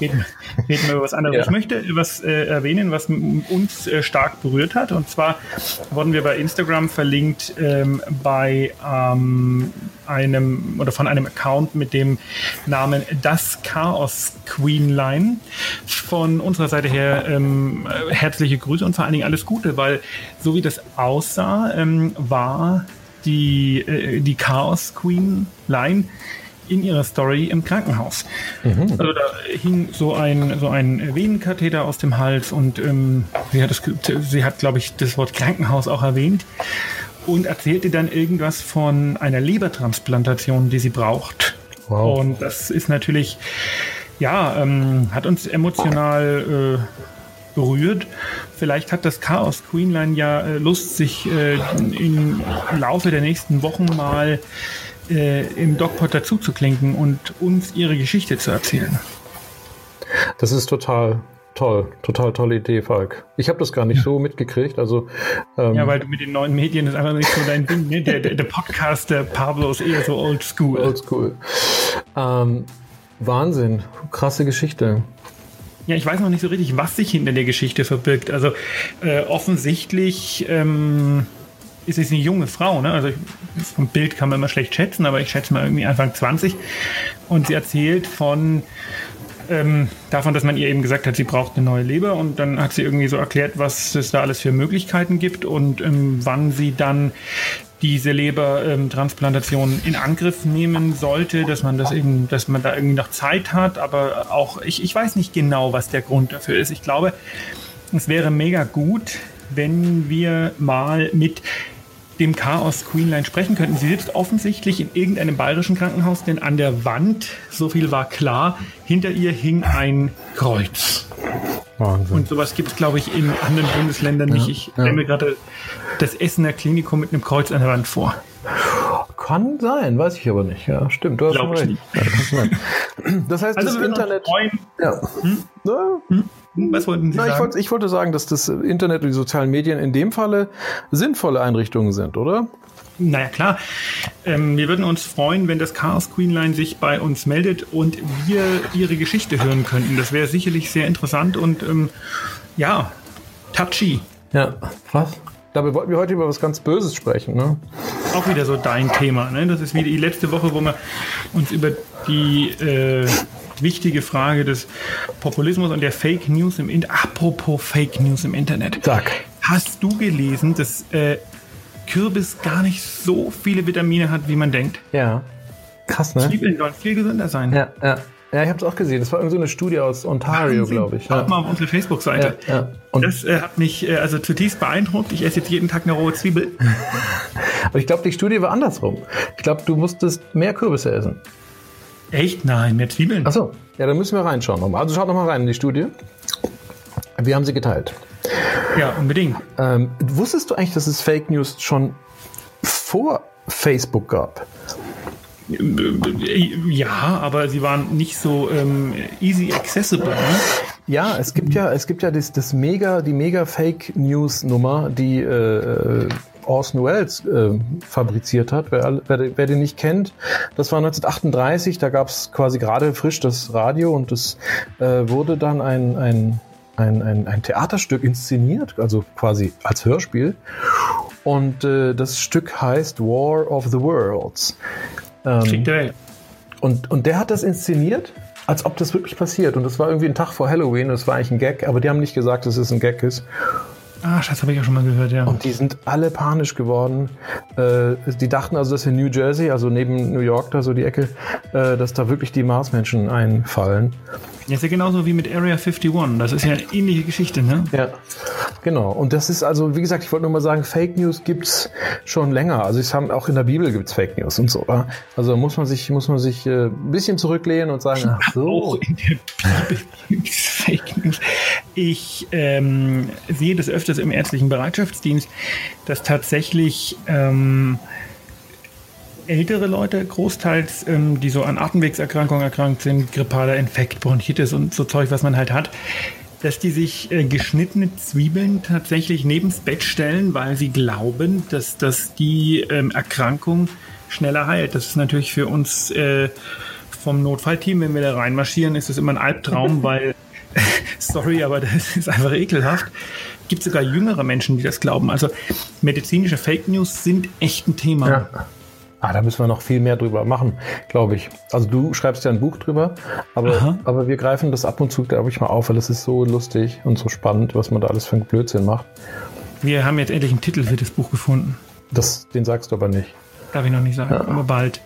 Reden, 0.00 0.24
reden 0.68 0.86
wir 0.86 0.94
über 0.94 1.02
was 1.02 1.14
anderes. 1.14 1.36
Ja. 1.36 1.42
Ich 1.42 1.50
möchte 1.50 1.84
was 1.90 2.20
äh, 2.20 2.46
erwähnen, 2.46 2.90
was 2.90 3.06
uns 3.06 3.86
äh, 3.86 4.02
stark 4.02 4.40
berührt 4.42 4.74
hat. 4.74 4.92
Und 4.92 5.08
zwar 5.08 5.36
wurden 5.90 6.12
wir 6.12 6.22
bei 6.22 6.36
Instagram 6.36 6.88
verlinkt 6.88 7.54
ähm, 7.58 8.02
bei 8.22 8.72
ähm, 8.86 9.72
einem 10.06 10.76
oder 10.78 10.92
von 10.92 11.06
einem 11.06 11.26
Account 11.26 11.74
mit 11.74 11.92
dem 11.92 12.18
Namen 12.66 13.02
Das 13.22 13.62
Chaos 13.62 14.32
Queenline. 14.46 15.36
Von 15.86 16.40
unserer 16.40 16.68
Seite 16.68 16.88
her 16.88 17.24
ähm, 17.28 17.86
äh, 17.86 18.14
herzliche 18.14 18.58
Grüße 18.58 18.84
und 18.84 18.96
vor 18.96 19.04
allen 19.04 19.12
Dingen 19.12 19.24
alles 19.24 19.44
Gute, 19.44 19.76
weil 19.76 20.00
so 20.40 20.54
wie 20.54 20.62
das 20.62 20.80
aussah, 20.96 21.72
ähm, 21.74 22.14
war 22.16 22.86
die, 23.28 23.80
äh, 23.86 24.20
die 24.20 24.34
Chaos 24.34 24.94
Queen 24.94 25.46
Line 25.68 26.04
in 26.68 26.82
ihrer 26.82 27.04
Story 27.04 27.44
im 27.44 27.64
Krankenhaus. 27.64 28.24
Also 28.90 29.12
da 29.12 29.22
hing 29.62 29.88
so 29.92 30.14
ein, 30.14 30.58
so 30.58 30.68
ein 30.68 31.14
Venenkatheter 31.14 31.84
aus 31.84 31.98
dem 31.98 32.18
Hals 32.18 32.52
und 32.52 32.78
ähm, 32.78 33.24
sie 33.52 33.62
hat, 33.62 33.70
das, 33.70 33.82
sie 34.30 34.44
hat, 34.44 34.58
glaube 34.58 34.78
ich, 34.78 34.94
das 34.96 35.16
Wort 35.16 35.32
Krankenhaus 35.32 35.88
auch 35.88 36.02
erwähnt 36.02 36.44
und 37.26 37.46
erzählte 37.46 37.90
dann 37.90 38.10
irgendwas 38.10 38.60
von 38.60 39.16
einer 39.16 39.40
Lebertransplantation, 39.40 40.70
die 40.70 40.78
sie 40.78 40.90
braucht. 40.90 41.54
Wow. 41.88 42.18
Und 42.18 42.42
das 42.42 42.70
ist 42.70 42.88
natürlich, 42.88 43.38
ja, 44.18 44.62
ähm, 44.62 45.08
hat 45.12 45.24
uns 45.24 45.46
emotional 45.46 46.78
äh, 46.78 47.17
berührt. 47.58 48.06
Vielleicht 48.56 48.92
hat 48.92 49.04
das 49.04 49.20
Chaos 49.20 49.62
Queenline 49.70 50.14
ja 50.14 50.40
äh, 50.40 50.58
Lust, 50.58 50.96
sich 50.96 51.26
äh, 51.26 51.54
im 51.76 52.42
Laufe 52.78 53.10
der 53.10 53.20
nächsten 53.20 53.62
Wochen 53.62 53.86
mal 53.96 54.38
äh, 55.10 55.46
im 55.54 55.76
DocPod 55.76 56.14
dazu 56.14 56.38
zu 56.38 56.52
klinken 56.52 56.94
und 56.94 57.18
uns 57.40 57.74
ihre 57.74 57.96
Geschichte 57.96 58.38
zu 58.38 58.50
erzählen. 58.50 58.98
Das 60.38 60.52
ist 60.52 60.66
total 60.66 61.20
toll, 61.54 61.88
total 62.02 62.32
tolle 62.32 62.56
Idee, 62.56 62.82
Falk. 62.82 63.24
Ich 63.36 63.48
habe 63.48 63.58
das 63.58 63.72
gar 63.72 63.84
nicht 63.84 64.02
so 64.02 64.18
mitgekriegt. 64.18 64.78
Also 64.78 65.08
ähm, 65.56 65.74
Ja, 65.74 65.86
weil 65.86 65.98
du 65.98 66.06
mit 66.06 66.20
den 66.20 66.32
neuen 66.32 66.54
Medien 66.54 66.86
ist 66.86 66.94
einfach 66.94 67.12
nicht 67.12 67.28
so 67.28 67.40
dein 67.46 67.66
Ding. 67.66 67.88
Ne? 67.88 68.02
Der, 68.02 68.20
der, 68.20 68.34
der 68.36 68.44
Podcast 68.44 69.10
der 69.10 69.24
Pablo 69.24 69.70
ist 69.70 69.80
eher 69.80 70.02
so 70.04 70.16
old 70.16 70.42
school. 70.44 70.78
oldschool. 70.78 71.34
Ähm, 72.16 72.64
Wahnsinn, 73.20 73.82
krasse 74.12 74.44
Geschichte. 74.44 75.02
Ja, 75.88 75.96
ich 75.96 76.04
weiß 76.04 76.20
noch 76.20 76.28
nicht 76.28 76.42
so 76.42 76.48
richtig, 76.48 76.76
was 76.76 76.96
sich 76.96 77.12
hinter 77.12 77.32
der 77.32 77.46
Geschichte 77.46 77.82
verbirgt. 77.86 78.30
Also 78.30 78.52
äh, 79.00 79.20
offensichtlich 79.20 80.44
ähm, 80.46 81.24
ist 81.86 81.98
es 81.98 82.10
eine 82.10 82.20
junge 82.20 82.46
Frau. 82.46 82.82
Ne? 82.82 82.92
Also 82.92 83.08
ich, 83.08 83.14
vom 83.74 83.86
Bild 83.86 84.14
kann 84.14 84.28
man 84.28 84.38
immer 84.38 84.50
schlecht 84.50 84.74
schätzen, 84.74 85.06
aber 85.06 85.22
ich 85.22 85.30
schätze 85.30 85.54
mal 85.54 85.64
irgendwie 85.64 85.86
Anfang 85.86 86.12
20. 86.12 86.56
Und 87.30 87.46
sie 87.46 87.54
erzählt 87.54 88.06
von 88.06 88.64
ähm, 89.48 89.88
davon, 90.10 90.34
dass 90.34 90.44
man 90.44 90.58
ihr 90.58 90.68
eben 90.68 90.82
gesagt 90.82 91.06
hat, 91.06 91.16
sie 91.16 91.24
braucht 91.24 91.56
eine 91.56 91.64
neue 91.64 91.84
Leber 91.84 92.16
und 92.16 92.38
dann 92.38 92.60
hat 92.60 92.74
sie 92.74 92.82
irgendwie 92.82 93.08
so 93.08 93.16
erklärt, 93.16 93.52
was 93.54 93.94
es 93.94 94.10
da 94.10 94.20
alles 94.20 94.40
für 94.40 94.52
Möglichkeiten 94.52 95.18
gibt 95.18 95.46
und 95.46 95.80
ähm, 95.80 96.20
wann 96.22 96.52
sie 96.52 96.74
dann 96.76 97.12
diese 97.82 98.12
Lebertransplantation 98.12 99.80
in 99.84 99.94
Angriff 99.94 100.44
nehmen 100.44 100.94
sollte, 100.94 101.44
dass 101.44 101.62
man 101.62 101.78
das 101.78 101.92
eben, 101.92 102.28
dass 102.28 102.48
man 102.48 102.62
da 102.62 102.74
irgendwie 102.74 102.94
noch 102.94 103.10
Zeit 103.10 103.52
hat, 103.52 103.78
aber 103.78 104.30
auch 104.30 104.60
ich, 104.62 104.82
ich 104.82 104.94
weiß 104.94 105.16
nicht 105.16 105.32
genau, 105.32 105.72
was 105.72 105.88
der 105.88 106.02
Grund 106.02 106.32
dafür 106.32 106.58
ist. 106.58 106.70
Ich 106.70 106.82
glaube, 106.82 107.12
es 107.92 108.08
wäre 108.08 108.30
mega 108.30 108.64
gut, 108.64 109.18
wenn 109.50 110.08
wir 110.08 110.52
mal 110.58 111.10
mit 111.12 111.42
dem 112.18 112.34
Chaos 112.36 112.84
Queenline 112.84 113.24
sprechen 113.24 113.54
könnten. 113.54 113.76
Sie 113.76 113.88
sitzt 113.88 114.14
offensichtlich 114.14 114.80
in 114.80 114.90
irgendeinem 114.94 115.36
bayerischen 115.36 115.76
Krankenhaus, 115.76 116.24
denn 116.24 116.38
an 116.40 116.56
der 116.56 116.84
Wand, 116.84 117.28
so 117.50 117.68
viel 117.68 117.90
war 117.90 118.08
klar, 118.08 118.58
hinter 118.84 119.10
ihr 119.10 119.32
hing 119.32 119.62
ein 119.64 120.10
Kreuz. 120.34 121.06
Wahnsinn. 121.78 122.16
Und 122.16 122.28
sowas 122.28 122.54
gibt 122.54 122.70
es, 122.70 122.76
glaube 122.76 122.98
ich, 122.98 123.14
in 123.14 123.30
anderen 123.46 123.68
Bundesländern 123.76 124.28
nicht. 124.30 124.48
Ich 124.48 124.70
stelle 124.72 124.92
mir 124.92 125.04
gerade 125.04 125.36
das 126.00 126.14
Essener 126.14 126.52
Klinikum 126.52 126.98
mit 127.00 127.12
einem 127.12 127.22
Kreuz 127.22 127.52
an 127.52 127.60
der 127.60 127.68
Wand 127.68 127.86
vor. 127.86 128.14
Kann 129.16 129.58
sein, 129.60 129.98
weiß 129.98 130.16
ich 130.16 130.28
aber 130.30 130.42
nicht. 130.42 130.66
Ja, 130.66 130.88
stimmt. 130.90 131.20
Du 131.20 131.26
hast 131.26 131.36
schon 131.36 131.50
recht. 131.50 131.76
Ja, 132.32 132.42
das 133.28 133.42
heißt, 133.42 133.58
Also 133.58 133.78
das 133.78 133.86
Internet. 133.86 134.24
freuen. 134.26 134.58
Ja. 134.80 135.00
Na, 135.64 135.98
Hm, 136.08 136.24
Was 136.70 136.86
wollten 136.86 137.12
Sie 137.12 137.18
na, 137.18 137.24
ich, 137.24 137.30
sagen? 137.30 137.40
wollte, 137.40 137.58
ich 137.58 137.70
wollte 137.70 137.88
sagen, 137.88 138.12
dass 138.12 138.26
das 138.26 138.48
Internet 138.48 139.02
und 139.02 139.08
die 139.08 139.14
sozialen 139.14 139.50
Medien 139.50 139.78
in 139.78 139.92
dem 139.92 140.12
Falle 140.12 140.48
sinnvolle 140.90 141.40
Einrichtungen 141.40 141.92
sind, 141.92 142.16
oder? 142.16 142.48
Naja, 142.98 143.28
klar. 143.28 143.58
Ähm, 144.24 144.56
wir 144.56 144.68
würden 144.68 144.84
uns 144.84 145.04
freuen, 145.04 145.46
wenn 145.46 145.58
das 145.58 145.72
Chaos 145.72 146.10
Queenline 146.10 146.54
sich 146.54 146.78
bei 146.78 147.00
uns 147.00 147.26
meldet 147.26 147.72
und 147.72 147.98
wir 148.26 148.42
ihre 148.74 148.96
Geschichte 148.96 149.42
hören 149.42 149.64
könnten. 149.64 149.96
Das 149.96 150.12
wäre 150.12 150.26
sicherlich 150.26 150.70
sehr 150.70 150.86
interessant 150.86 151.36
und 151.36 151.62
ähm, 151.62 151.90
ja, 152.56 152.90
touchy. 153.52 154.00
Ja. 154.32 154.56
Was? 154.92 155.12
Dabei 155.52 155.74
wollten 155.74 155.90
wir 155.90 155.98
heute 155.98 156.12
über 156.12 156.28
was 156.28 156.40
ganz 156.40 156.60
Böses 156.60 156.94
sprechen, 156.94 157.36
ne? 157.36 157.56
Auch 158.14 158.28
wieder 158.28 158.44
so 158.44 158.56
dein 158.56 158.92
Thema. 158.92 159.30
Ne? 159.30 159.46
Das 159.46 159.60
ist 159.60 159.74
wie 159.74 159.82
die 159.82 159.96
letzte 159.96 160.30
Woche, 160.30 160.52
wo 160.52 160.60
wir 160.60 160.74
uns 161.32 161.50
über 161.52 161.70
die 162.06 162.50
äh, 162.60 163.06
wichtige 163.62 164.02
Frage 164.02 164.44
des 164.44 164.66
Populismus 165.20 165.70
und 165.70 165.80
der 165.80 165.92
Fake 165.92 166.28
News 166.28 166.58
im 166.58 166.68
Internet. 166.68 167.04
Apropos 167.04 167.62
Fake 167.62 168.00
News 168.00 168.24
im 168.24 168.34
Internet. 168.34 168.78
Sag. 168.82 169.10
Hast 169.42 169.82
du 169.82 169.96
gelesen, 169.96 170.54
dass 170.54 170.84
äh, 170.92 171.16
Kürbis 171.86 172.36
gar 172.42 172.62
nicht 172.62 172.82
so 172.82 173.30
viele 173.30 173.66
Vitamine 173.66 174.10
hat, 174.10 174.22
wie 174.28 174.36
man 174.36 174.52
denkt? 174.52 174.78
Ja. 174.92 175.22
Krass, 175.86 176.14
ne? 176.14 176.28
Zwiebeln 176.28 176.58
sollen 176.58 176.74
viel 176.74 176.94
gesünder 176.94 177.28
sein. 177.28 177.52
Ja, 177.52 177.68
ja. 177.82 177.98
Ja, 178.30 178.42
ich 178.42 178.48
habe 178.50 178.58
es 178.58 178.62
auch 178.62 178.76
gesehen. 178.76 179.00
Das 179.00 179.10
war 179.10 179.20
irgend 179.20 179.30
so 179.30 179.38
eine 179.38 179.48
Studie 179.48 179.78
aus 179.80 180.04
Ontario, 180.04 180.66
glaube 180.66 180.96
ich. 180.96 181.06
Schaut 181.06 181.22
Ja. 181.22 181.28
mal 181.28 181.38
auf 181.38 181.48
unsere 181.48 181.66
Facebook-Seite. 181.66 182.36
Ja, 182.46 182.54
ja. 182.54 182.68
Und 182.90 183.00
Das 183.02 183.24
äh, 183.24 183.40
hat 183.40 183.56
mich 183.56 183.88
äh, 183.88 183.96
also 183.96 184.18
zutiefst 184.18 184.60
beeindruckt. 184.60 185.12
Ich 185.12 185.22
esse 185.24 185.40
jetzt 185.40 185.48
jeden 185.50 185.66
Tag 185.66 185.84
eine 185.84 185.92
rohe 185.92 186.12
Zwiebel. 186.12 186.48
Aber 187.64 187.78
ich 187.78 187.86
glaube, 187.86 188.02
die 188.02 188.12
Studie 188.12 188.42
war 188.42 188.50
andersrum. 188.50 188.98
Ich 189.38 189.42
glaube, 189.42 189.62
du 189.64 189.76
musstest 189.76 190.22
mehr 190.34 190.52
Kürbisse 190.52 190.92
essen. 190.92 191.16
Echt? 192.10 192.44
Nein, 192.44 192.76
mehr 192.76 192.88
Zwiebeln. 192.88 193.26
Achso, 193.26 193.52
ja, 193.76 193.86
dann 193.86 193.96
müssen 193.96 194.16
wir 194.16 194.24
reinschauen. 194.24 194.60
nochmal. 194.60 194.82
Also 194.82 194.94
schaut 194.94 195.06
nochmal 195.08 195.28
rein 195.28 195.42
in 195.42 195.46
die 195.46 195.54
Studie. 195.54 195.86
Wir 197.22 197.34
haben 197.34 197.44
sie 197.44 197.52
geteilt. 197.52 197.92
Ja, 198.78 198.94
unbedingt. 198.98 199.36
Ähm, 199.58 199.90
wusstest 200.00 200.50
du 200.50 200.54
eigentlich, 200.54 200.74
dass 200.74 200.86
es 200.86 201.00
Fake 201.00 201.30
News 201.30 201.56
schon 201.58 201.94
vor 202.62 203.22
Facebook 203.48 204.08
gab? 204.08 204.46
Äh, 205.50 206.52
Ja, 206.68 207.18
aber 207.22 207.48
sie 207.48 207.62
waren 207.62 207.96
nicht 207.96 208.16
so 208.18 208.50
ähm, 208.50 208.94
easy 209.20 209.52
accessible. 209.52 210.08
Ne? 210.10 210.16
Ja, 210.86 211.18
es 211.18 211.34
gibt 211.34 211.54
ja, 211.54 211.72
es 211.72 211.86
gibt 211.86 212.02
ja 212.02 212.10
das, 212.10 212.32
das 212.32 212.52
mega, 212.52 213.02
die 213.02 213.12
mega 213.12 213.44
Fake 213.46 213.94
News 213.96 214.42
Nummer, 214.42 214.88
die 214.90 215.20
äh, 215.20 216.08
Orson 216.48 216.82
Welles 216.84 217.24
äh, 217.24 217.58
fabriziert 217.86 218.52
hat. 218.52 218.66
Wer, 218.70 219.00
wer, 219.06 219.36
wer 219.36 219.46
den 219.46 219.60
nicht 219.60 219.76
kennt, 219.76 220.12
das 220.56 220.72
war 220.72 220.78
1938. 220.78 221.78
Da 221.78 221.90
gab 221.90 222.08
es 222.08 222.32
quasi 222.32 222.58
gerade 222.58 222.94
frisch 222.94 223.20
das 223.20 223.52
Radio 223.52 223.94
und 223.94 224.12
es 224.12 224.38
äh, 224.80 225.08
wurde 225.08 225.36
dann 225.36 225.60
ein, 225.60 225.96
ein, 225.96 226.40
ein, 226.76 227.02
ein, 227.02 227.28
ein 227.28 227.42
Theaterstück 227.42 228.02
inszeniert, 228.02 228.74
also 228.78 229.04
quasi 229.16 229.52
als 229.62 229.84
Hörspiel. 229.84 230.34
Und 231.24 231.64
äh, 231.64 231.94
das 231.94 232.18
Stück 232.18 232.60
heißt 232.60 233.00
War 233.00 233.50
of 233.50 233.66
the 233.66 233.80
Worlds. 233.80 234.56
Ähm, 235.24 235.64
der 235.64 235.74
Welt. 235.74 235.94
und, 236.60 236.90
und 236.90 237.06
der 237.06 237.18
hat 237.18 237.30
das 237.30 237.42
inszeniert, 237.42 238.12
als 238.46 238.64
ob 238.64 238.76
das 238.76 238.94
wirklich 238.94 239.16
passiert. 239.16 239.56
Und 239.56 239.64
das 239.64 239.78
war 239.78 239.88
irgendwie 239.88 240.06
ein 240.06 240.14
Tag 240.14 240.32
vor 240.32 240.48
Halloween. 240.48 240.88
Das 240.88 241.06
war 241.06 241.16
eigentlich 241.16 241.32
ein 241.32 241.38
Gag, 241.38 241.68
aber 241.68 241.80
die 241.80 241.90
haben 241.90 242.00
nicht 242.00 242.14
gesagt, 242.14 242.46
dass 242.46 242.56
es 242.56 242.72
ein 242.72 242.80
Gag 242.80 243.02
ist. 243.02 243.24
Ah, 244.02 244.20
das 244.28 244.42
habe 244.42 244.52
ich 244.52 244.60
auch 244.60 244.64
schon 244.64 244.74
mal 244.74 244.84
gehört, 244.84 245.10
ja. 245.10 245.24
Und 245.24 245.44
die 245.44 245.52
sind 245.52 245.76
alle 245.84 246.10
panisch 246.10 246.54
geworden. 246.54 247.10
Äh, 247.56 247.96
die 248.20 248.28
dachten 248.28 248.56
also, 248.56 248.72
dass 248.72 248.86
in 248.86 248.96
New 248.96 249.08
Jersey, 249.08 249.50
also 249.50 249.68
neben 249.70 250.12
New 250.12 250.20
York, 250.20 250.52
da 250.52 250.62
so 250.62 250.72
die 250.72 250.84
Ecke, 250.84 251.08
äh, 251.52 251.76
dass 251.76 251.94
da 251.94 252.08
wirklich 252.08 252.30
die 252.30 252.42
Marsmenschen 252.44 253.08
einfallen. 253.08 253.94
Ja, 254.48 254.54
ist 254.54 254.62
ja 254.62 254.68
genauso 254.68 255.04
wie 255.04 255.12
mit 255.12 255.28
Area 255.28 255.56
51. 255.56 255.92
Das 256.18 256.32
ist 256.32 256.42
ja 256.42 256.54
eine 256.54 256.62
ähnliche 256.72 257.02
Geschichte, 257.02 257.42
ne? 257.42 257.64
Ja, 257.70 257.90
genau. 258.62 258.90
Und 258.90 259.12
das 259.12 259.28
ist 259.28 259.42
also, 259.42 259.76
wie 259.76 259.82
gesagt, 259.82 260.04
ich 260.04 260.10
wollte 260.10 260.22
nur 260.22 260.30
mal 260.30 260.40
sagen, 260.40 260.64
Fake 260.64 260.96
News 260.96 261.22
gibt's 261.22 261.68
schon 262.06 262.32
länger. 262.32 262.64
Also 262.64 262.80
es 262.80 262.94
haben 262.94 263.10
auch 263.10 263.28
in 263.28 263.34
der 263.34 263.44
Bibel 263.44 263.70
gibt's 263.70 263.92
Fake 263.92 264.16
News 264.16 264.38
und 264.38 264.50
so. 264.50 264.64
Also 265.16 265.36
muss 265.36 265.58
man 265.58 265.66
sich, 265.66 265.90
muss 265.90 266.08
man 266.08 266.18
sich 266.18 266.46
äh, 266.46 266.64
ein 266.68 266.90
bisschen 266.90 267.18
zurücklehnen 267.18 267.68
und 267.68 267.82
sagen, 267.82 268.04
ach 268.06 268.36
Auch 268.36 268.76
so. 268.76 268.80
in 268.80 268.96
der 268.96 269.18
Bibel 269.68 269.84
gibt's 270.08 270.46
Fake 270.46 270.96
News. 271.04 271.20
Ich 271.74 272.26
ähm, 272.32 273.10
sehe 273.28 273.54
das 273.54 273.68
öfters 273.68 273.98
im 273.98 274.10
ärztlichen 274.10 274.48
Bereitschaftsdienst, 274.48 275.28
dass 275.84 276.02
tatsächlich 276.02 276.96
ähm, 277.06 277.78
ältere 279.28 279.66
Leute, 279.66 280.04
großteils, 280.04 280.86
ähm, 280.88 281.20
die 281.20 281.30
so 281.30 281.42
an 281.42 281.58
Atemwegserkrankungen 281.58 282.42
erkrankt 282.42 282.82
sind, 282.82 283.12
grippaler 283.12 283.56
Infekt, 283.56 284.00
Bronchitis 284.00 284.52
und 284.52 284.74
so 284.74 284.84
Zeug, 284.84 285.10
was 285.10 285.22
man 285.22 285.36
halt 285.36 285.52
hat, 285.52 285.70
dass 286.42 286.58
die 286.58 286.70
sich 286.70 287.10
äh, 287.10 287.24
geschnittene 287.24 287.94
Zwiebeln 287.96 288.62
tatsächlich 288.62 289.24
nebens 289.24 289.60
Bett 289.60 289.82
stellen, 289.82 290.34
weil 290.34 290.56
sie 290.56 290.70
glauben, 290.70 291.44
dass 291.50 291.76
das 291.76 292.14
die 292.14 292.60
ähm, 292.70 292.90
Erkrankung 292.90 293.68
schneller 294.08 294.46
heilt. 294.46 294.74
Das 294.74 294.86
ist 294.86 294.96
natürlich 294.96 295.32
für 295.32 295.46
uns 295.46 295.90
äh, 295.90 296.30
vom 297.02 297.22
Notfallteam, 297.22 297.80
wenn 297.80 297.94
wir 297.94 298.02
da 298.02 298.14
reinmarschieren, 298.14 298.74
ist 298.76 298.88
das 298.88 298.98
immer 298.98 299.12
ein 299.12 299.18
Albtraum, 299.18 299.82
weil, 299.82 300.14
sorry, 300.98 301.42
aber 301.42 301.60
das 301.60 301.96
ist 301.96 302.08
einfach 302.08 302.32
ekelhaft. 302.32 302.86
Gibt 303.48 303.62
sogar 303.62 303.82
jüngere 303.82 304.24
Menschen, 304.24 304.58
die 304.58 304.62
das 304.62 304.78
glauben. 304.78 305.10
Also 305.10 305.28
medizinische 305.80 306.36
Fake 306.36 306.68
News 306.68 307.02
sind 307.02 307.28
echt 307.40 307.66
ein 307.66 307.76
Thema. 307.76 308.08
Ja. 308.08 308.46
Ah, 309.00 309.12
da 309.12 309.22
müssen 309.22 309.38
wir 309.38 309.46
noch 309.46 309.62
viel 309.62 309.78
mehr 309.78 309.96
drüber 309.96 310.24
machen, 310.24 310.54
glaube 310.88 311.14
ich. 311.14 311.28
Also 311.52 311.68
du 311.68 311.94
schreibst 311.94 312.24
ja 312.24 312.32
ein 312.32 312.40
Buch 312.40 312.56
drüber, 312.56 312.96
aber, 313.34 313.56
Aha. 313.56 313.78
aber 313.84 314.08
wir 314.08 314.16
greifen 314.16 314.50
das 314.50 314.64
ab 314.64 314.80
und 314.80 314.90
zu, 314.90 315.04
glaube 315.04 315.28
ich, 315.28 315.40
mal 315.40 315.46
auf, 315.46 315.68
weil 315.68 315.76
es 315.76 315.88
ist 315.88 316.02
so 316.02 316.24
lustig 316.24 316.80
und 316.84 316.98
so 316.98 317.08
spannend, 317.08 317.54
was 317.54 317.70
man 317.70 317.80
da 317.80 317.88
alles 317.88 318.06
für 318.06 318.16
einen 318.16 318.24
Blödsinn 318.24 318.64
macht. 318.64 318.86
Wir 319.62 319.84
haben 319.84 319.98
jetzt 320.00 320.10
endlich 320.10 320.32
einen 320.32 320.40
Titel 320.40 320.64
für 320.64 320.76
das 320.76 320.90
Buch 320.90 321.10
gefunden. 321.10 321.56
Das, 321.92 322.28
den 322.28 322.44
sagst 322.44 322.72
du 322.72 322.76
aber 322.76 322.88
nicht. 322.88 323.14
Darf 323.52 323.64
ich 323.64 323.72
noch 323.72 323.80
nicht 323.80 323.96
sagen, 323.96 324.14
aber 324.14 324.42
bald. 324.42 324.80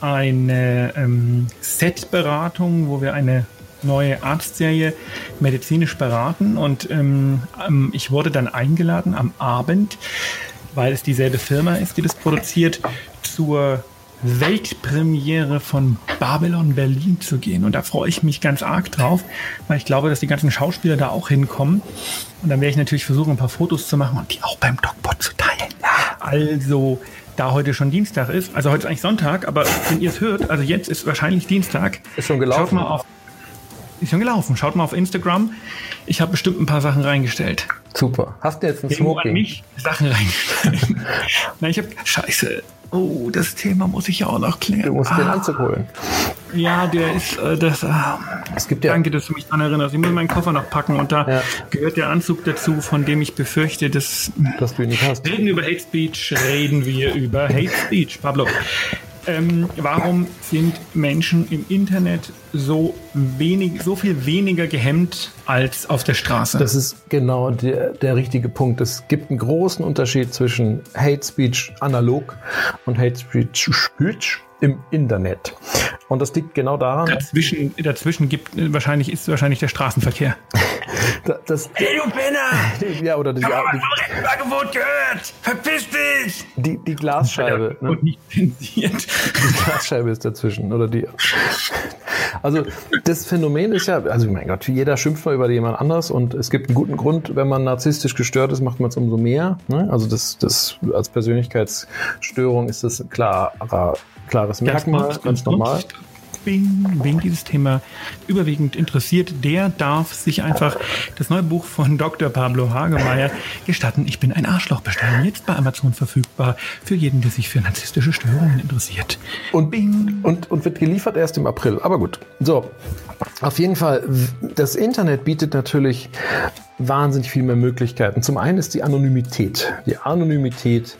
eine 0.00 0.94
ähm, 0.96 1.48
Set-Beratung, 1.60 2.88
wo 2.88 3.02
wir 3.02 3.12
eine 3.12 3.44
neue 3.84 4.22
Arztserie 4.22 4.94
medizinisch 5.40 5.96
beraten 5.96 6.56
und 6.56 6.90
ähm, 6.90 7.42
ähm, 7.66 7.90
ich 7.92 8.10
wurde 8.10 8.30
dann 8.30 8.48
eingeladen 8.48 9.14
am 9.14 9.32
Abend, 9.38 9.98
weil 10.74 10.92
es 10.92 11.02
dieselbe 11.02 11.38
Firma 11.38 11.76
ist, 11.76 11.96
die 11.96 12.02
das 12.02 12.14
produziert, 12.14 12.80
zur 13.22 13.84
Weltpremiere 14.22 15.60
von 15.60 15.98
Babylon 16.18 16.74
Berlin 16.74 17.20
zu 17.20 17.38
gehen. 17.38 17.64
Und 17.64 17.74
da 17.74 17.82
freue 17.82 18.08
ich 18.08 18.22
mich 18.22 18.40
ganz 18.40 18.62
arg 18.62 18.90
drauf, 18.90 19.22
weil 19.68 19.76
ich 19.76 19.84
glaube, 19.84 20.08
dass 20.08 20.20
die 20.20 20.26
ganzen 20.26 20.50
Schauspieler 20.50 20.96
da 20.96 21.10
auch 21.10 21.28
hinkommen. 21.28 21.82
Und 22.42 22.48
dann 22.48 22.60
werde 22.60 22.70
ich 22.70 22.76
natürlich 22.76 23.04
versuchen, 23.04 23.32
ein 23.32 23.36
paar 23.36 23.50
Fotos 23.50 23.86
zu 23.86 23.96
machen 23.96 24.18
und 24.18 24.32
die 24.32 24.42
auch 24.42 24.56
beim 24.56 24.76
DocPod 24.80 25.22
zu 25.22 25.32
teilen. 25.36 25.72
Also, 26.20 27.00
da 27.36 27.52
heute 27.52 27.74
schon 27.74 27.90
Dienstag 27.90 28.28
ist, 28.30 28.54
also 28.54 28.70
heute 28.70 28.80
ist 28.80 28.86
eigentlich 28.86 29.00
Sonntag, 29.00 29.46
aber 29.46 29.64
wenn 29.88 30.00
ihr 30.00 30.08
es 30.08 30.20
hört, 30.20 30.50
also 30.50 30.62
jetzt 30.62 30.88
ist 30.88 31.06
wahrscheinlich 31.06 31.46
Dienstag. 31.46 32.00
Ist 32.16 32.26
schon 32.26 32.38
gelaufen. 32.38 32.70
Schaut 32.70 32.72
mal 32.72 32.86
auf, 32.86 33.04
ist 34.00 34.10
schon 34.10 34.20
gelaufen. 34.20 34.56
Schaut 34.56 34.76
mal 34.76 34.84
auf 34.84 34.92
Instagram. 34.92 35.50
Ich 36.06 36.20
habe 36.20 36.32
bestimmt 36.32 36.60
ein 36.60 36.66
paar 36.66 36.80
Sachen 36.80 37.02
reingestellt. 37.02 37.66
Super. 37.94 38.34
Hast 38.40 38.62
du 38.62 38.66
jetzt 38.66 38.84
ein 38.84 38.90
Irgendwo 38.90 39.12
an 39.12 39.22
Smoking? 39.22 39.32
mich 39.32 39.62
Sachen 39.76 40.08
reingestellt. 40.08 40.96
Nein, 41.60 41.70
ich 41.70 41.78
habe 41.78 41.88
Scheiße. 42.04 42.62
Oh, 42.90 43.28
das 43.32 43.54
Thema 43.56 43.88
muss 43.88 44.08
ich 44.08 44.20
ja 44.20 44.28
auch 44.28 44.38
noch 44.38 44.60
klären. 44.60 44.82
Du 44.84 44.94
musst 44.94 45.10
den 45.10 45.26
ah, 45.26 45.32
Anzug 45.32 45.58
holen. 45.58 45.88
ja, 46.54 46.86
der 46.86 47.12
ist 47.14 47.36
äh, 47.38 47.56
das. 47.56 47.82
Ah, 47.82 48.20
Es 48.54 48.68
gibt 48.68 48.84
ja. 48.84 48.92
Danke, 48.92 49.10
dass 49.10 49.26
du 49.26 49.32
mich 49.32 49.46
daran 49.46 49.62
erinnerst. 49.62 49.94
Ich 49.94 50.00
muss 50.00 50.10
meinen 50.10 50.28
Koffer 50.28 50.52
noch 50.52 50.70
packen 50.70 50.96
und 51.00 51.10
da 51.10 51.28
Ja. 51.28 51.42
gehört 51.70 51.96
der 51.96 52.08
Anzug 52.10 52.44
dazu, 52.44 52.80
von 52.80 53.04
dem 53.04 53.20
ich 53.20 53.34
befürchte, 53.34 53.90
dass 53.90 54.30
Dass 54.60 54.74
du 54.76 54.82
ihn 54.82 54.90
nicht 54.90 55.02
hast. 55.02 55.26
reden 55.26 55.44
wir 55.46 55.52
über 55.52 55.62
Hate 55.62 55.80
Speech, 55.80 56.34
reden 56.46 56.84
wir 56.86 57.14
über 57.14 57.48
Hate 57.48 57.70
Speech. 57.86 58.20
Pablo, 58.22 58.46
ähm, 59.26 59.68
warum 59.76 60.26
sind 60.40 60.74
Menschen 60.94 61.46
im 61.50 61.64
Internet 61.68 62.32
so 62.52 62.94
wenig, 63.14 63.82
so 63.82 63.96
viel 63.96 64.26
weniger 64.26 64.66
gehemmt 64.66 65.30
als 65.46 65.88
auf 65.88 66.04
der 66.04 66.14
Straße? 66.14 66.58
Das 66.58 66.74
ist 66.74 67.08
genau 67.08 67.50
der, 67.50 67.90
der 67.92 68.16
richtige 68.16 68.48
Punkt. 68.48 68.80
Es 68.80 69.04
gibt 69.08 69.30
einen 69.30 69.38
großen 69.38 69.84
Unterschied 69.84 70.32
zwischen 70.32 70.80
Hate 70.94 71.24
Speech 71.24 71.72
analog 71.80 72.36
und 72.86 72.98
Hate 72.98 73.16
Speech 73.16 73.70
Speech 73.72 74.40
im 74.60 74.78
Internet. 74.90 75.54
Und 76.08 76.20
das 76.20 76.34
liegt 76.34 76.54
genau 76.54 76.76
daran, 76.76 77.06
dazwischen, 77.06 77.74
dazwischen 77.76 78.28
gibt 78.28 78.50
wahrscheinlich 78.72 79.12
ist 79.12 79.28
wahrscheinlich 79.28 79.58
der 79.58 79.68
Straßenverkehr. 79.68 80.36
da- 81.24 81.38
dass 81.46 81.70
Hey, 81.74 81.96
du 82.02 82.10
Penner! 82.10 83.02
ja 83.02 83.16
oder 83.16 83.32
die, 83.32 83.40
Ich 83.40 83.46
habe 83.46 83.64
die, 83.72 83.78
vom 83.78 83.88
Rechtsbeigebot 83.98 84.72
gehört! 84.72 85.34
Verpiss 85.42 85.86
dich! 85.88 86.44
die, 86.56 86.78
die 86.78 86.94
Glasscheibe. 86.94 87.76
Ne? 87.80 87.90
Und 87.90 88.02
nicht 88.02 88.18
zensiert. 88.30 89.06
Die 89.06 89.64
Glasscheibe 89.64 90.10
ist 90.10 90.24
dazwischen 90.24 90.72
oder 90.72 90.88
die. 90.88 91.06
Also 92.42 92.64
das 93.04 93.26
Phänomen 93.26 93.72
ist 93.72 93.86
ja, 93.86 93.98
also 94.02 94.30
mein 94.30 94.48
Gott, 94.48 94.66
jeder 94.68 94.96
schimpft 94.96 95.24
mal 95.24 95.34
über 95.34 95.48
jemand 95.50 95.80
anders 95.80 96.10
und 96.10 96.34
es 96.34 96.50
gibt 96.50 96.68
einen 96.68 96.74
guten 96.74 96.96
Grund, 96.96 97.36
wenn 97.36 97.48
man 97.48 97.64
narzisstisch 97.64 98.14
gestört 98.14 98.52
ist, 98.52 98.60
macht 98.60 98.80
man 98.80 98.90
es 98.90 98.96
umso 98.96 99.16
mehr. 99.16 99.58
Ne? 99.68 99.88
Also 99.90 100.06
das, 100.06 100.36
das 100.38 100.76
als 100.92 101.08
Persönlichkeitsstörung 101.08 102.68
ist 102.68 102.84
das 102.84 103.00
ein 103.00 103.08
klarer, 103.08 103.94
klares 104.28 104.60
Merkmal, 104.60 105.16
ganz 105.22 105.44
normal. 105.44 105.82
Wen, 106.44 107.00
wen 107.02 107.20
dieses 107.20 107.44
Thema 107.44 107.80
überwiegend 108.26 108.76
interessiert, 108.76 109.32
der 109.42 109.70
darf 109.70 110.12
sich 110.12 110.42
einfach 110.42 110.76
das 111.16 111.30
neue 111.30 111.42
Buch 111.42 111.64
von 111.64 111.96
Dr. 111.98 112.28
Pablo 112.28 112.70
Hagemeyer 112.70 113.30
gestatten. 113.66 114.04
Ich 114.06 114.18
bin 114.18 114.32
ein 114.32 114.46
Arschloch 114.46 114.80
bestellen. 114.80 115.24
Jetzt 115.24 115.46
bei 115.46 115.56
Amazon 115.56 115.92
verfügbar 115.92 116.56
für 116.84 116.94
jeden, 116.94 117.20
der 117.20 117.30
sich 117.30 117.48
für 117.48 117.60
narzisstische 117.60 118.12
Störungen 118.12 118.60
interessiert. 118.60 119.18
Und, 119.52 119.70
Bing. 119.70 120.18
und, 120.22 120.50
und 120.50 120.64
wird 120.64 120.78
geliefert 120.78 121.16
erst 121.16 121.38
im 121.38 121.46
April. 121.46 121.80
Aber 121.82 121.98
gut. 121.98 122.20
So. 122.40 122.70
Auf 123.40 123.58
jeden 123.58 123.76
Fall, 123.76 124.04
das 124.54 124.74
Internet 124.74 125.24
bietet 125.24 125.54
natürlich 125.54 126.10
wahnsinnig 126.78 127.30
viel 127.30 127.44
mehr 127.44 127.54
Möglichkeiten. 127.56 128.22
Zum 128.22 128.36
einen 128.36 128.58
ist 128.58 128.74
die 128.74 128.82
Anonymität. 128.82 129.72
Die 129.86 129.96
Anonymität 129.96 130.98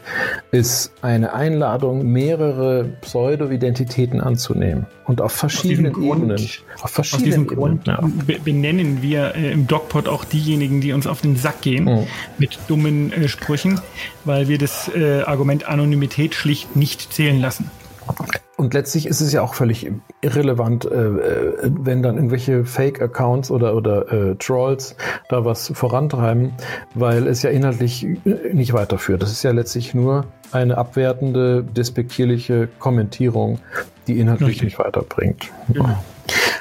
ist 0.53 0.93
eine 1.03 1.33
Einladung, 1.33 2.07
mehrere 2.07 2.85
Pseudo-Identitäten 3.01 4.21
anzunehmen. 4.21 4.87
Und 5.07 5.21
auf 5.21 5.33
verschiedenen 5.33 5.93
diesem 5.93 6.09
Grund- 6.09 6.23
Ebenen. 6.23 6.49
Auf 6.77 6.85
Aus 6.85 6.91
verschiedenen 6.93 7.25
diesem 7.25 7.47
Grund 7.49 7.89
Ebenen. 7.89 8.15
Ja. 8.19 8.25
be- 8.27 8.39
benennen 8.45 9.03
wir 9.03 9.35
äh, 9.35 9.53
im 9.53 9.67
DocPod 9.67 10.09
auch 10.09 10.25
diejenigen, 10.25 10.81
die 10.81 10.93
uns 10.93 11.07
auf 11.07 11.21
den 11.23 11.37
Sack 11.37 11.61
gehen 11.63 11.85
Mhm. 11.85 12.07
mit 12.39 12.59
dummen 12.69 13.13
äh, 13.13 13.29
Sprüchen, 13.29 13.81
weil 14.25 14.49
wir 14.49 14.59
das 14.59 14.89
äh, 14.95 15.23
Argument 15.23 15.67
Anonymität 15.69 16.35
schlicht 16.35 16.77
nicht 16.77 17.13
zählen 17.13 17.41
lassen. 17.41 17.71
Und 18.57 18.73
letztlich 18.73 19.07
ist 19.07 19.21
es 19.21 19.33
ja 19.33 19.43
auch 19.43 19.55
völlig 19.55 19.91
irrelevant, 20.21 20.85
äh, 20.85 20.89
äh, 20.89 21.53
wenn 21.65 22.03
dann 22.03 22.17
irgendwelche 22.17 22.65
Fake-Accounts 22.65 23.51
oder, 23.51 23.75
oder 23.75 24.13
äh, 24.13 24.37
Trolls 24.37 24.97
da 25.29 25.45
was 25.45 25.73
vorantreiben, 25.75 26.53
weil 26.95 27.27
es 27.27 27.43
ja 27.43 27.51
inhaltlich 27.51 28.05
äh, 28.05 28.55
nicht 28.55 28.73
weiterführt. 28.73 29.23
Das 29.23 29.33
ist 29.33 29.43
ja 29.43 29.51
letztlich 29.51 29.93
nur 29.93 30.27
eine 30.53 30.79
abwertende, 30.79 31.65
despektierliche 31.65 32.69
Kommentierung, 32.79 33.59
die 34.07 34.21
inhaltlich 34.21 34.51
Richtig. 34.51 34.65
nicht 34.65 34.79
weiterbringt. 34.79 35.51
Genau. 35.69 35.99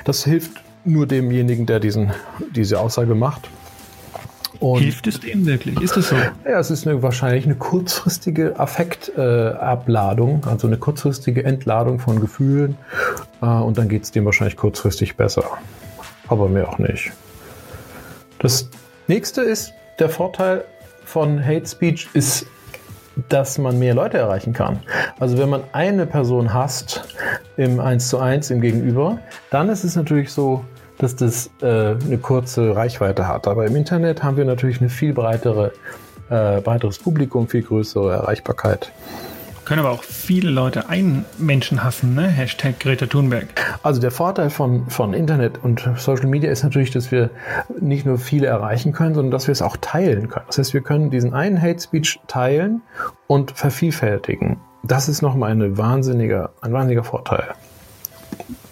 Das 0.04 0.24
hilft 0.24 0.64
nur 0.84 1.06
demjenigen, 1.06 1.66
der 1.68 1.80
diesen, 1.80 2.12
diese 2.56 2.80
Aussage 2.80 3.16
macht. 3.16 3.50
Und 4.60 4.82
Hilft 4.82 5.08
es 5.08 5.20
dem 5.20 5.46
wirklich? 5.46 5.80
Ist 5.82 5.98
es 5.98 6.10
so? 6.10 6.16
ja, 6.16 6.60
es 6.60 6.72
ist 6.72 6.88
eine, 6.88 7.02
wahrscheinlich 7.02 7.46
eine 7.46 7.56
kurzfristige 7.56 8.60
Affektabladung, 8.60 10.44
äh, 10.46 10.50
also 10.50 10.68
eine 10.68 10.78
kurzfristige 10.78 11.44
Entladung 11.44 12.00
von 12.00 12.20
Gefühlen. 12.20 12.78
Äh, 13.42 13.46
und 13.46 13.78
dann 13.78 13.90
geht 13.90 14.04
es 14.04 14.12
dem 14.12 14.26
wahrscheinlich 14.26 14.58
kurzfristig 14.58 15.16
besser. 15.16 15.44
Aber 16.28 16.48
mehr 16.48 16.70
auch 16.70 16.78
nicht. 16.78 17.12
Das 18.40 18.70
nächste 19.08 19.42
ist, 19.42 19.74
der 20.00 20.10
Vorteil 20.10 20.66
von 21.06 21.44
Hate 21.46 21.68
Speech 21.68 22.10
ist, 22.14 22.46
dass 23.30 23.58
man 23.58 23.78
mehr 23.78 23.94
Leute 23.94 24.18
erreichen 24.18 24.54
kann. 24.54 24.80
Also 25.20 25.38
wenn 25.38 25.50
man 25.50 25.64
eine 25.72 26.06
Person 26.06 26.54
hasst 26.54 27.04
im 27.58 27.80
1 27.80 28.10
zu 28.10 28.20
1 28.20 28.50
im 28.50 28.62
Gegenüber, 28.62 29.20
dann 29.52 29.70
ist 29.70 29.84
es 29.84 29.96
natürlich 29.96 30.32
so, 30.32 30.66
dass 30.98 31.16
das 31.16 31.50
äh, 31.62 31.66
eine 31.66 32.18
kurze 32.22 32.76
Reichweite 32.76 33.28
hat. 33.28 33.48
Aber 33.48 33.66
im 33.66 33.76
Internet 33.76 34.24
haben 34.24 34.38
wir 34.38 34.46
natürlich 34.46 34.80
eine 34.80 34.90
viel 34.90 35.14
breitere, 35.14 35.72
äh, 36.30 36.62
breiteres 36.62 37.00
Publikum, 37.00 37.48
viel 37.48 37.64
größere 37.64 38.14
Erreichbarkeit. 38.14 38.92
Können 39.66 39.80
aber 39.80 39.92
auch 39.92 40.04
viele 40.04 40.50
Leute 40.50 40.90
einen 40.90 41.24
Menschen 41.38 41.86
hassen, 41.86 42.16
ne? 42.16 42.28
Hashtag 42.28 42.82
Greta 42.82 43.06
Thunberg. 43.06 43.48
Also 43.82 44.02
der 44.02 44.12
Vorteil 44.12 44.50
von, 44.50 44.90
von 44.90 45.14
Internet 45.14 45.64
und 45.64 45.90
Social 45.96 46.28
Media 46.28 46.52
ist 46.52 46.64
natürlich, 46.64 46.92
dass 46.92 47.12
wir 47.12 47.30
nicht 47.80 48.06
nur 48.06 48.18
viele 48.18 48.48
erreichen 48.48 48.92
können, 48.92 49.16
sondern 49.16 49.32
dass 49.32 49.48
wir 49.48 49.54
es 49.54 49.62
auch 49.62 49.78
teilen 49.78 50.28
können. 50.28 50.46
Das 50.48 50.58
heißt, 50.58 50.74
wir 50.74 50.82
können 50.82 51.12
diesen 51.12 51.34
einen 51.34 51.62
Hate 51.62 51.80
Speech 51.80 52.20
teilen 52.28 52.82
und 53.28 53.52
vervielfältigen. 53.52 54.58
Das 54.84 55.08
ist 55.08 55.22
nochmal 55.22 55.52
eine 55.52 55.78
wahnsinniger, 55.78 56.50
ein 56.60 56.74
wahnsinniger 56.74 57.06
Vorteil. 57.06 57.54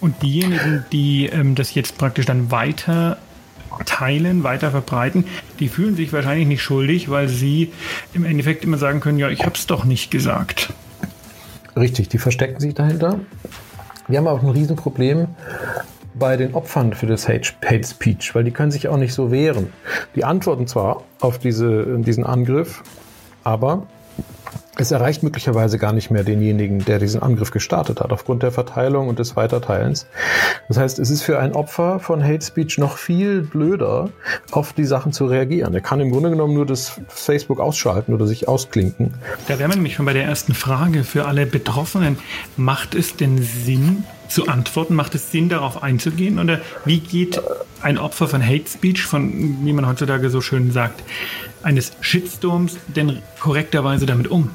Und 0.00 0.22
diejenigen, 0.22 0.84
die 0.92 1.26
ähm, 1.26 1.54
das 1.54 1.74
jetzt 1.74 1.98
praktisch 1.98 2.26
dann 2.26 2.50
weiter 2.50 3.18
teilen, 3.86 4.42
weiter 4.44 4.70
verbreiten, 4.70 5.24
die 5.60 5.68
fühlen 5.68 5.96
sich 5.96 6.12
wahrscheinlich 6.12 6.46
nicht 6.46 6.62
schuldig, 6.62 7.10
weil 7.10 7.28
sie 7.28 7.72
im 8.12 8.24
Endeffekt 8.24 8.64
immer 8.64 8.78
sagen 8.78 9.00
können, 9.00 9.18
ja, 9.18 9.28
ich 9.28 9.44
hab's 9.44 9.66
doch 9.66 9.84
nicht 9.84 10.10
gesagt. 10.10 10.72
Richtig, 11.76 12.08
die 12.08 12.18
verstecken 12.18 12.60
sich 12.60 12.74
dahinter. 12.74 13.20
Wir 14.08 14.18
haben 14.18 14.26
auch 14.26 14.42
ein 14.42 14.50
Riesenproblem 14.50 15.28
bei 16.14 16.36
den 16.36 16.54
Opfern 16.54 16.92
für 16.92 17.06
das 17.06 17.28
Hate, 17.28 17.52
Hate 17.64 17.86
Speech, 17.86 18.34
weil 18.34 18.44
die 18.44 18.50
können 18.50 18.70
sich 18.70 18.88
auch 18.88 18.98
nicht 18.98 19.14
so 19.14 19.30
wehren. 19.30 19.72
Die 20.14 20.24
antworten 20.24 20.66
zwar 20.66 21.04
auf 21.20 21.38
diese, 21.38 21.98
diesen 22.00 22.24
Angriff, 22.24 22.82
aber 23.44 23.86
es 24.76 24.90
erreicht 24.90 25.22
möglicherweise 25.22 25.78
gar 25.78 25.92
nicht 25.92 26.10
mehr 26.10 26.24
denjenigen, 26.24 26.84
der 26.84 26.98
diesen 26.98 27.22
Angriff 27.22 27.50
gestartet 27.50 28.00
hat, 28.00 28.10
aufgrund 28.10 28.42
der 28.42 28.52
Verteilung 28.52 29.08
und 29.08 29.18
des 29.18 29.36
Weiterteilens. 29.36 30.06
Das 30.68 30.78
heißt, 30.78 30.98
es 30.98 31.10
ist 31.10 31.22
für 31.22 31.38
ein 31.38 31.52
Opfer 31.52 32.00
von 32.00 32.24
Hate 32.24 32.44
Speech 32.44 32.78
noch 32.78 32.96
viel 32.96 33.42
blöder, 33.42 34.08
auf 34.50 34.72
die 34.72 34.86
Sachen 34.86 35.12
zu 35.12 35.26
reagieren. 35.26 35.74
Er 35.74 35.82
kann 35.82 36.00
im 36.00 36.10
Grunde 36.10 36.30
genommen 36.30 36.54
nur 36.54 36.64
das 36.64 37.00
Facebook 37.08 37.60
ausschalten 37.60 38.14
oder 38.14 38.26
sich 38.26 38.48
ausklinken. 38.48 39.12
Da 39.46 39.58
wären 39.58 39.70
wir 39.70 39.76
nämlich 39.76 39.94
schon 39.94 40.06
bei 40.06 40.14
der 40.14 40.24
ersten 40.24 40.54
Frage 40.54 41.04
für 41.04 41.26
alle 41.26 41.44
Betroffenen. 41.44 42.18
Macht 42.56 42.94
es 42.94 43.16
denn 43.16 43.42
Sinn, 43.42 44.04
zu 44.28 44.48
antworten? 44.48 44.94
Macht 44.94 45.14
es 45.14 45.30
Sinn, 45.30 45.48
darauf 45.50 45.82
einzugehen? 45.82 46.38
Oder 46.38 46.60
wie 46.84 47.00
geht 47.00 47.40
ein 47.82 47.98
Opfer 47.98 48.28
von 48.28 48.44
Hate 48.44 48.68
Speech, 48.68 49.04
von, 49.04 49.64
wie 49.64 49.72
man 49.72 49.86
heutzutage 49.86 50.30
so 50.30 50.40
schön 50.40 50.70
sagt, 50.70 51.02
eines 51.62 51.92
Shitstorms 52.00 52.78
denn 52.88 53.22
korrekterweise 53.40 54.06
damit 54.06 54.28
um? 54.28 54.50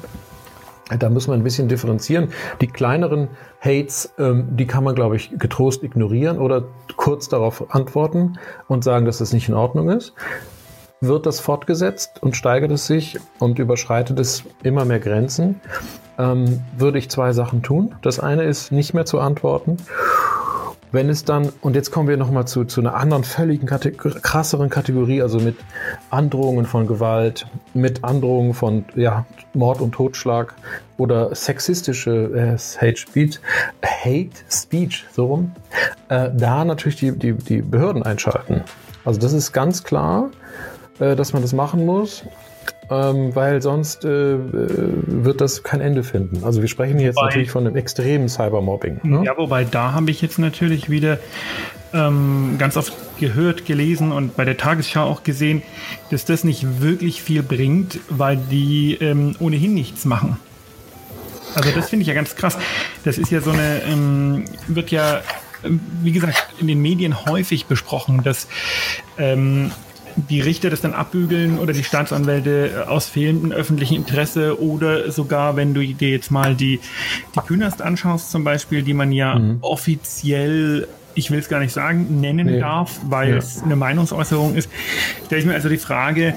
Da 0.98 1.10
muss 1.10 1.26
man 1.26 1.40
ein 1.40 1.44
bisschen 1.44 1.68
differenzieren. 1.68 2.30
Die 2.62 2.66
kleineren 2.66 3.28
Hates, 3.60 4.14
ähm, 4.18 4.56
die 4.56 4.66
kann 4.66 4.84
man, 4.84 4.94
glaube 4.94 5.16
ich, 5.16 5.38
getrost 5.38 5.82
ignorieren 5.82 6.38
oder 6.38 6.64
kurz 6.96 7.28
darauf 7.28 7.74
antworten 7.74 8.38
und 8.68 8.84
sagen, 8.84 9.04
dass 9.04 9.18
das 9.18 9.34
nicht 9.34 9.48
in 9.50 9.54
Ordnung 9.54 9.90
ist. 9.90 10.14
Wird 11.00 11.26
das 11.26 11.40
fortgesetzt 11.40 12.22
und 12.22 12.36
steigert 12.36 12.72
es 12.72 12.86
sich 12.86 13.18
und 13.38 13.58
überschreitet 13.58 14.18
es 14.18 14.44
immer 14.62 14.86
mehr 14.86 14.98
Grenzen, 14.98 15.60
ähm, 16.18 16.62
würde 16.76 16.98
ich 16.98 17.10
zwei 17.10 17.32
Sachen 17.32 17.62
tun. 17.62 17.94
Das 18.00 18.18
eine 18.18 18.44
ist, 18.44 18.72
nicht 18.72 18.94
mehr 18.94 19.04
zu 19.04 19.20
antworten 19.20 19.76
wenn 20.92 21.08
es 21.08 21.24
dann, 21.24 21.52
und 21.60 21.76
jetzt 21.76 21.90
kommen 21.90 22.08
wir 22.08 22.16
nochmal 22.16 22.46
zu, 22.46 22.64
zu 22.64 22.80
einer 22.80 22.94
anderen, 22.94 23.24
völligen 23.24 23.66
Kategor 23.66 24.12
krasseren 24.12 24.70
Kategorie, 24.70 25.22
also 25.22 25.38
mit 25.38 25.56
Androhungen 26.10 26.66
von 26.66 26.86
Gewalt, 26.86 27.46
mit 27.74 28.04
Androhungen 28.04 28.54
von 28.54 28.84
ja, 28.94 29.26
Mord 29.54 29.80
und 29.80 29.92
Totschlag 29.92 30.54
oder 30.96 31.34
sexistische 31.34 32.56
äh, 32.56 32.58
Hate 32.80 32.96
Speech, 32.96 33.40
Hate 33.84 34.30
Speech, 34.50 35.06
so 35.12 35.26
rum, 35.26 35.52
äh, 36.08 36.30
da 36.34 36.64
natürlich 36.64 36.96
die, 36.96 37.12
die, 37.12 37.32
die 37.32 37.62
Behörden 37.62 38.02
einschalten. 38.02 38.62
Also 39.04 39.20
das 39.20 39.32
ist 39.32 39.52
ganz 39.52 39.84
klar, 39.84 40.30
äh, 40.98 41.16
dass 41.16 41.32
man 41.32 41.42
das 41.42 41.52
machen 41.52 41.84
muss 41.84 42.24
ähm, 42.90 43.34
weil 43.34 43.60
sonst 43.60 44.04
äh, 44.04 44.34
äh, 44.34 44.38
wird 44.46 45.40
das 45.40 45.62
kein 45.62 45.80
Ende 45.80 46.02
finden. 46.02 46.44
Also 46.44 46.60
wir 46.60 46.68
sprechen 46.68 46.98
jetzt 46.98 47.16
wobei, 47.16 47.26
natürlich 47.26 47.50
von 47.50 47.66
einem 47.66 47.76
extremen 47.76 48.28
Cybermobbing. 48.28 49.00
Ne? 49.02 49.22
Ja, 49.24 49.36
wobei 49.36 49.64
da 49.64 49.92
habe 49.92 50.10
ich 50.10 50.22
jetzt 50.22 50.38
natürlich 50.38 50.88
wieder 50.88 51.18
ähm, 51.92 52.56
ganz 52.58 52.76
oft 52.76 52.92
gehört, 53.18 53.66
gelesen 53.66 54.12
und 54.12 54.36
bei 54.36 54.44
der 54.44 54.56
Tagesschau 54.56 55.04
auch 55.04 55.22
gesehen, 55.22 55.62
dass 56.10 56.24
das 56.24 56.44
nicht 56.44 56.80
wirklich 56.80 57.22
viel 57.22 57.42
bringt, 57.42 58.00
weil 58.08 58.36
die 58.36 58.94
ähm, 59.00 59.36
ohnehin 59.38 59.74
nichts 59.74 60.04
machen. 60.04 60.38
Also 61.54 61.70
das 61.70 61.88
finde 61.90 62.02
ich 62.02 62.08
ja 62.08 62.14
ganz 62.14 62.36
krass. 62.36 62.58
Das 63.04 63.18
ist 63.18 63.30
ja 63.30 63.40
so 63.40 63.50
eine, 63.50 63.82
ähm, 63.82 64.44
wird 64.66 64.90
ja, 64.90 65.22
wie 66.02 66.12
gesagt, 66.12 66.48
in 66.60 66.68
den 66.68 66.80
Medien 66.80 67.24
häufig 67.26 67.66
besprochen, 67.66 68.22
dass 68.22 68.48
ähm, 69.18 69.72
die 70.28 70.40
Richter 70.40 70.70
das 70.70 70.80
dann 70.80 70.94
abbügeln 70.94 71.58
oder 71.58 71.72
die 71.72 71.84
Staatsanwälte 71.84 72.70
äh, 72.70 72.88
aus 72.88 73.08
fehlendem 73.08 73.52
öffentlichen 73.52 73.94
Interesse 73.96 74.60
oder 74.60 75.10
sogar, 75.10 75.56
wenn 75.56 75.74
du 75.74 75.80
dir 75.80 76.10
jetzt 76.10 76.30
mal 76.30 76.54
die, 76.54 76.80
die 77.34 77.40
Künast 77.40 77.82
anschaust 77.82 78.30
zum 78.30 78.44
Beispiel, 78.44 78.82
die 78.82 78.94
man 78.94 79.12
ja 79.12 79.38
mhm. 79.38 79.58
offiziell 79.60 80.88
ich 81.14 81.32
will 81.32 81.40
es 81.40 81.48
gar 81.48 81.58
nicht 81.58 81.72
sagen, 81.72 82.20
nennen 82.20 82.46
nee. 82.46 82.60
darf, 82.60 83.00
weil 83.08 83.30
ja. 83.30 83.36
es 83.38 83.60
eine 83.62 83.74
Meinungsäußerung 83.74 84.54
ist, 84.54 84.70
stelle 85.26 85.40
ich 85.40 85.46
mir 85.48 85.54
also 85.54 85.68
die 85.68 85.78
Frage, 85.78 86.34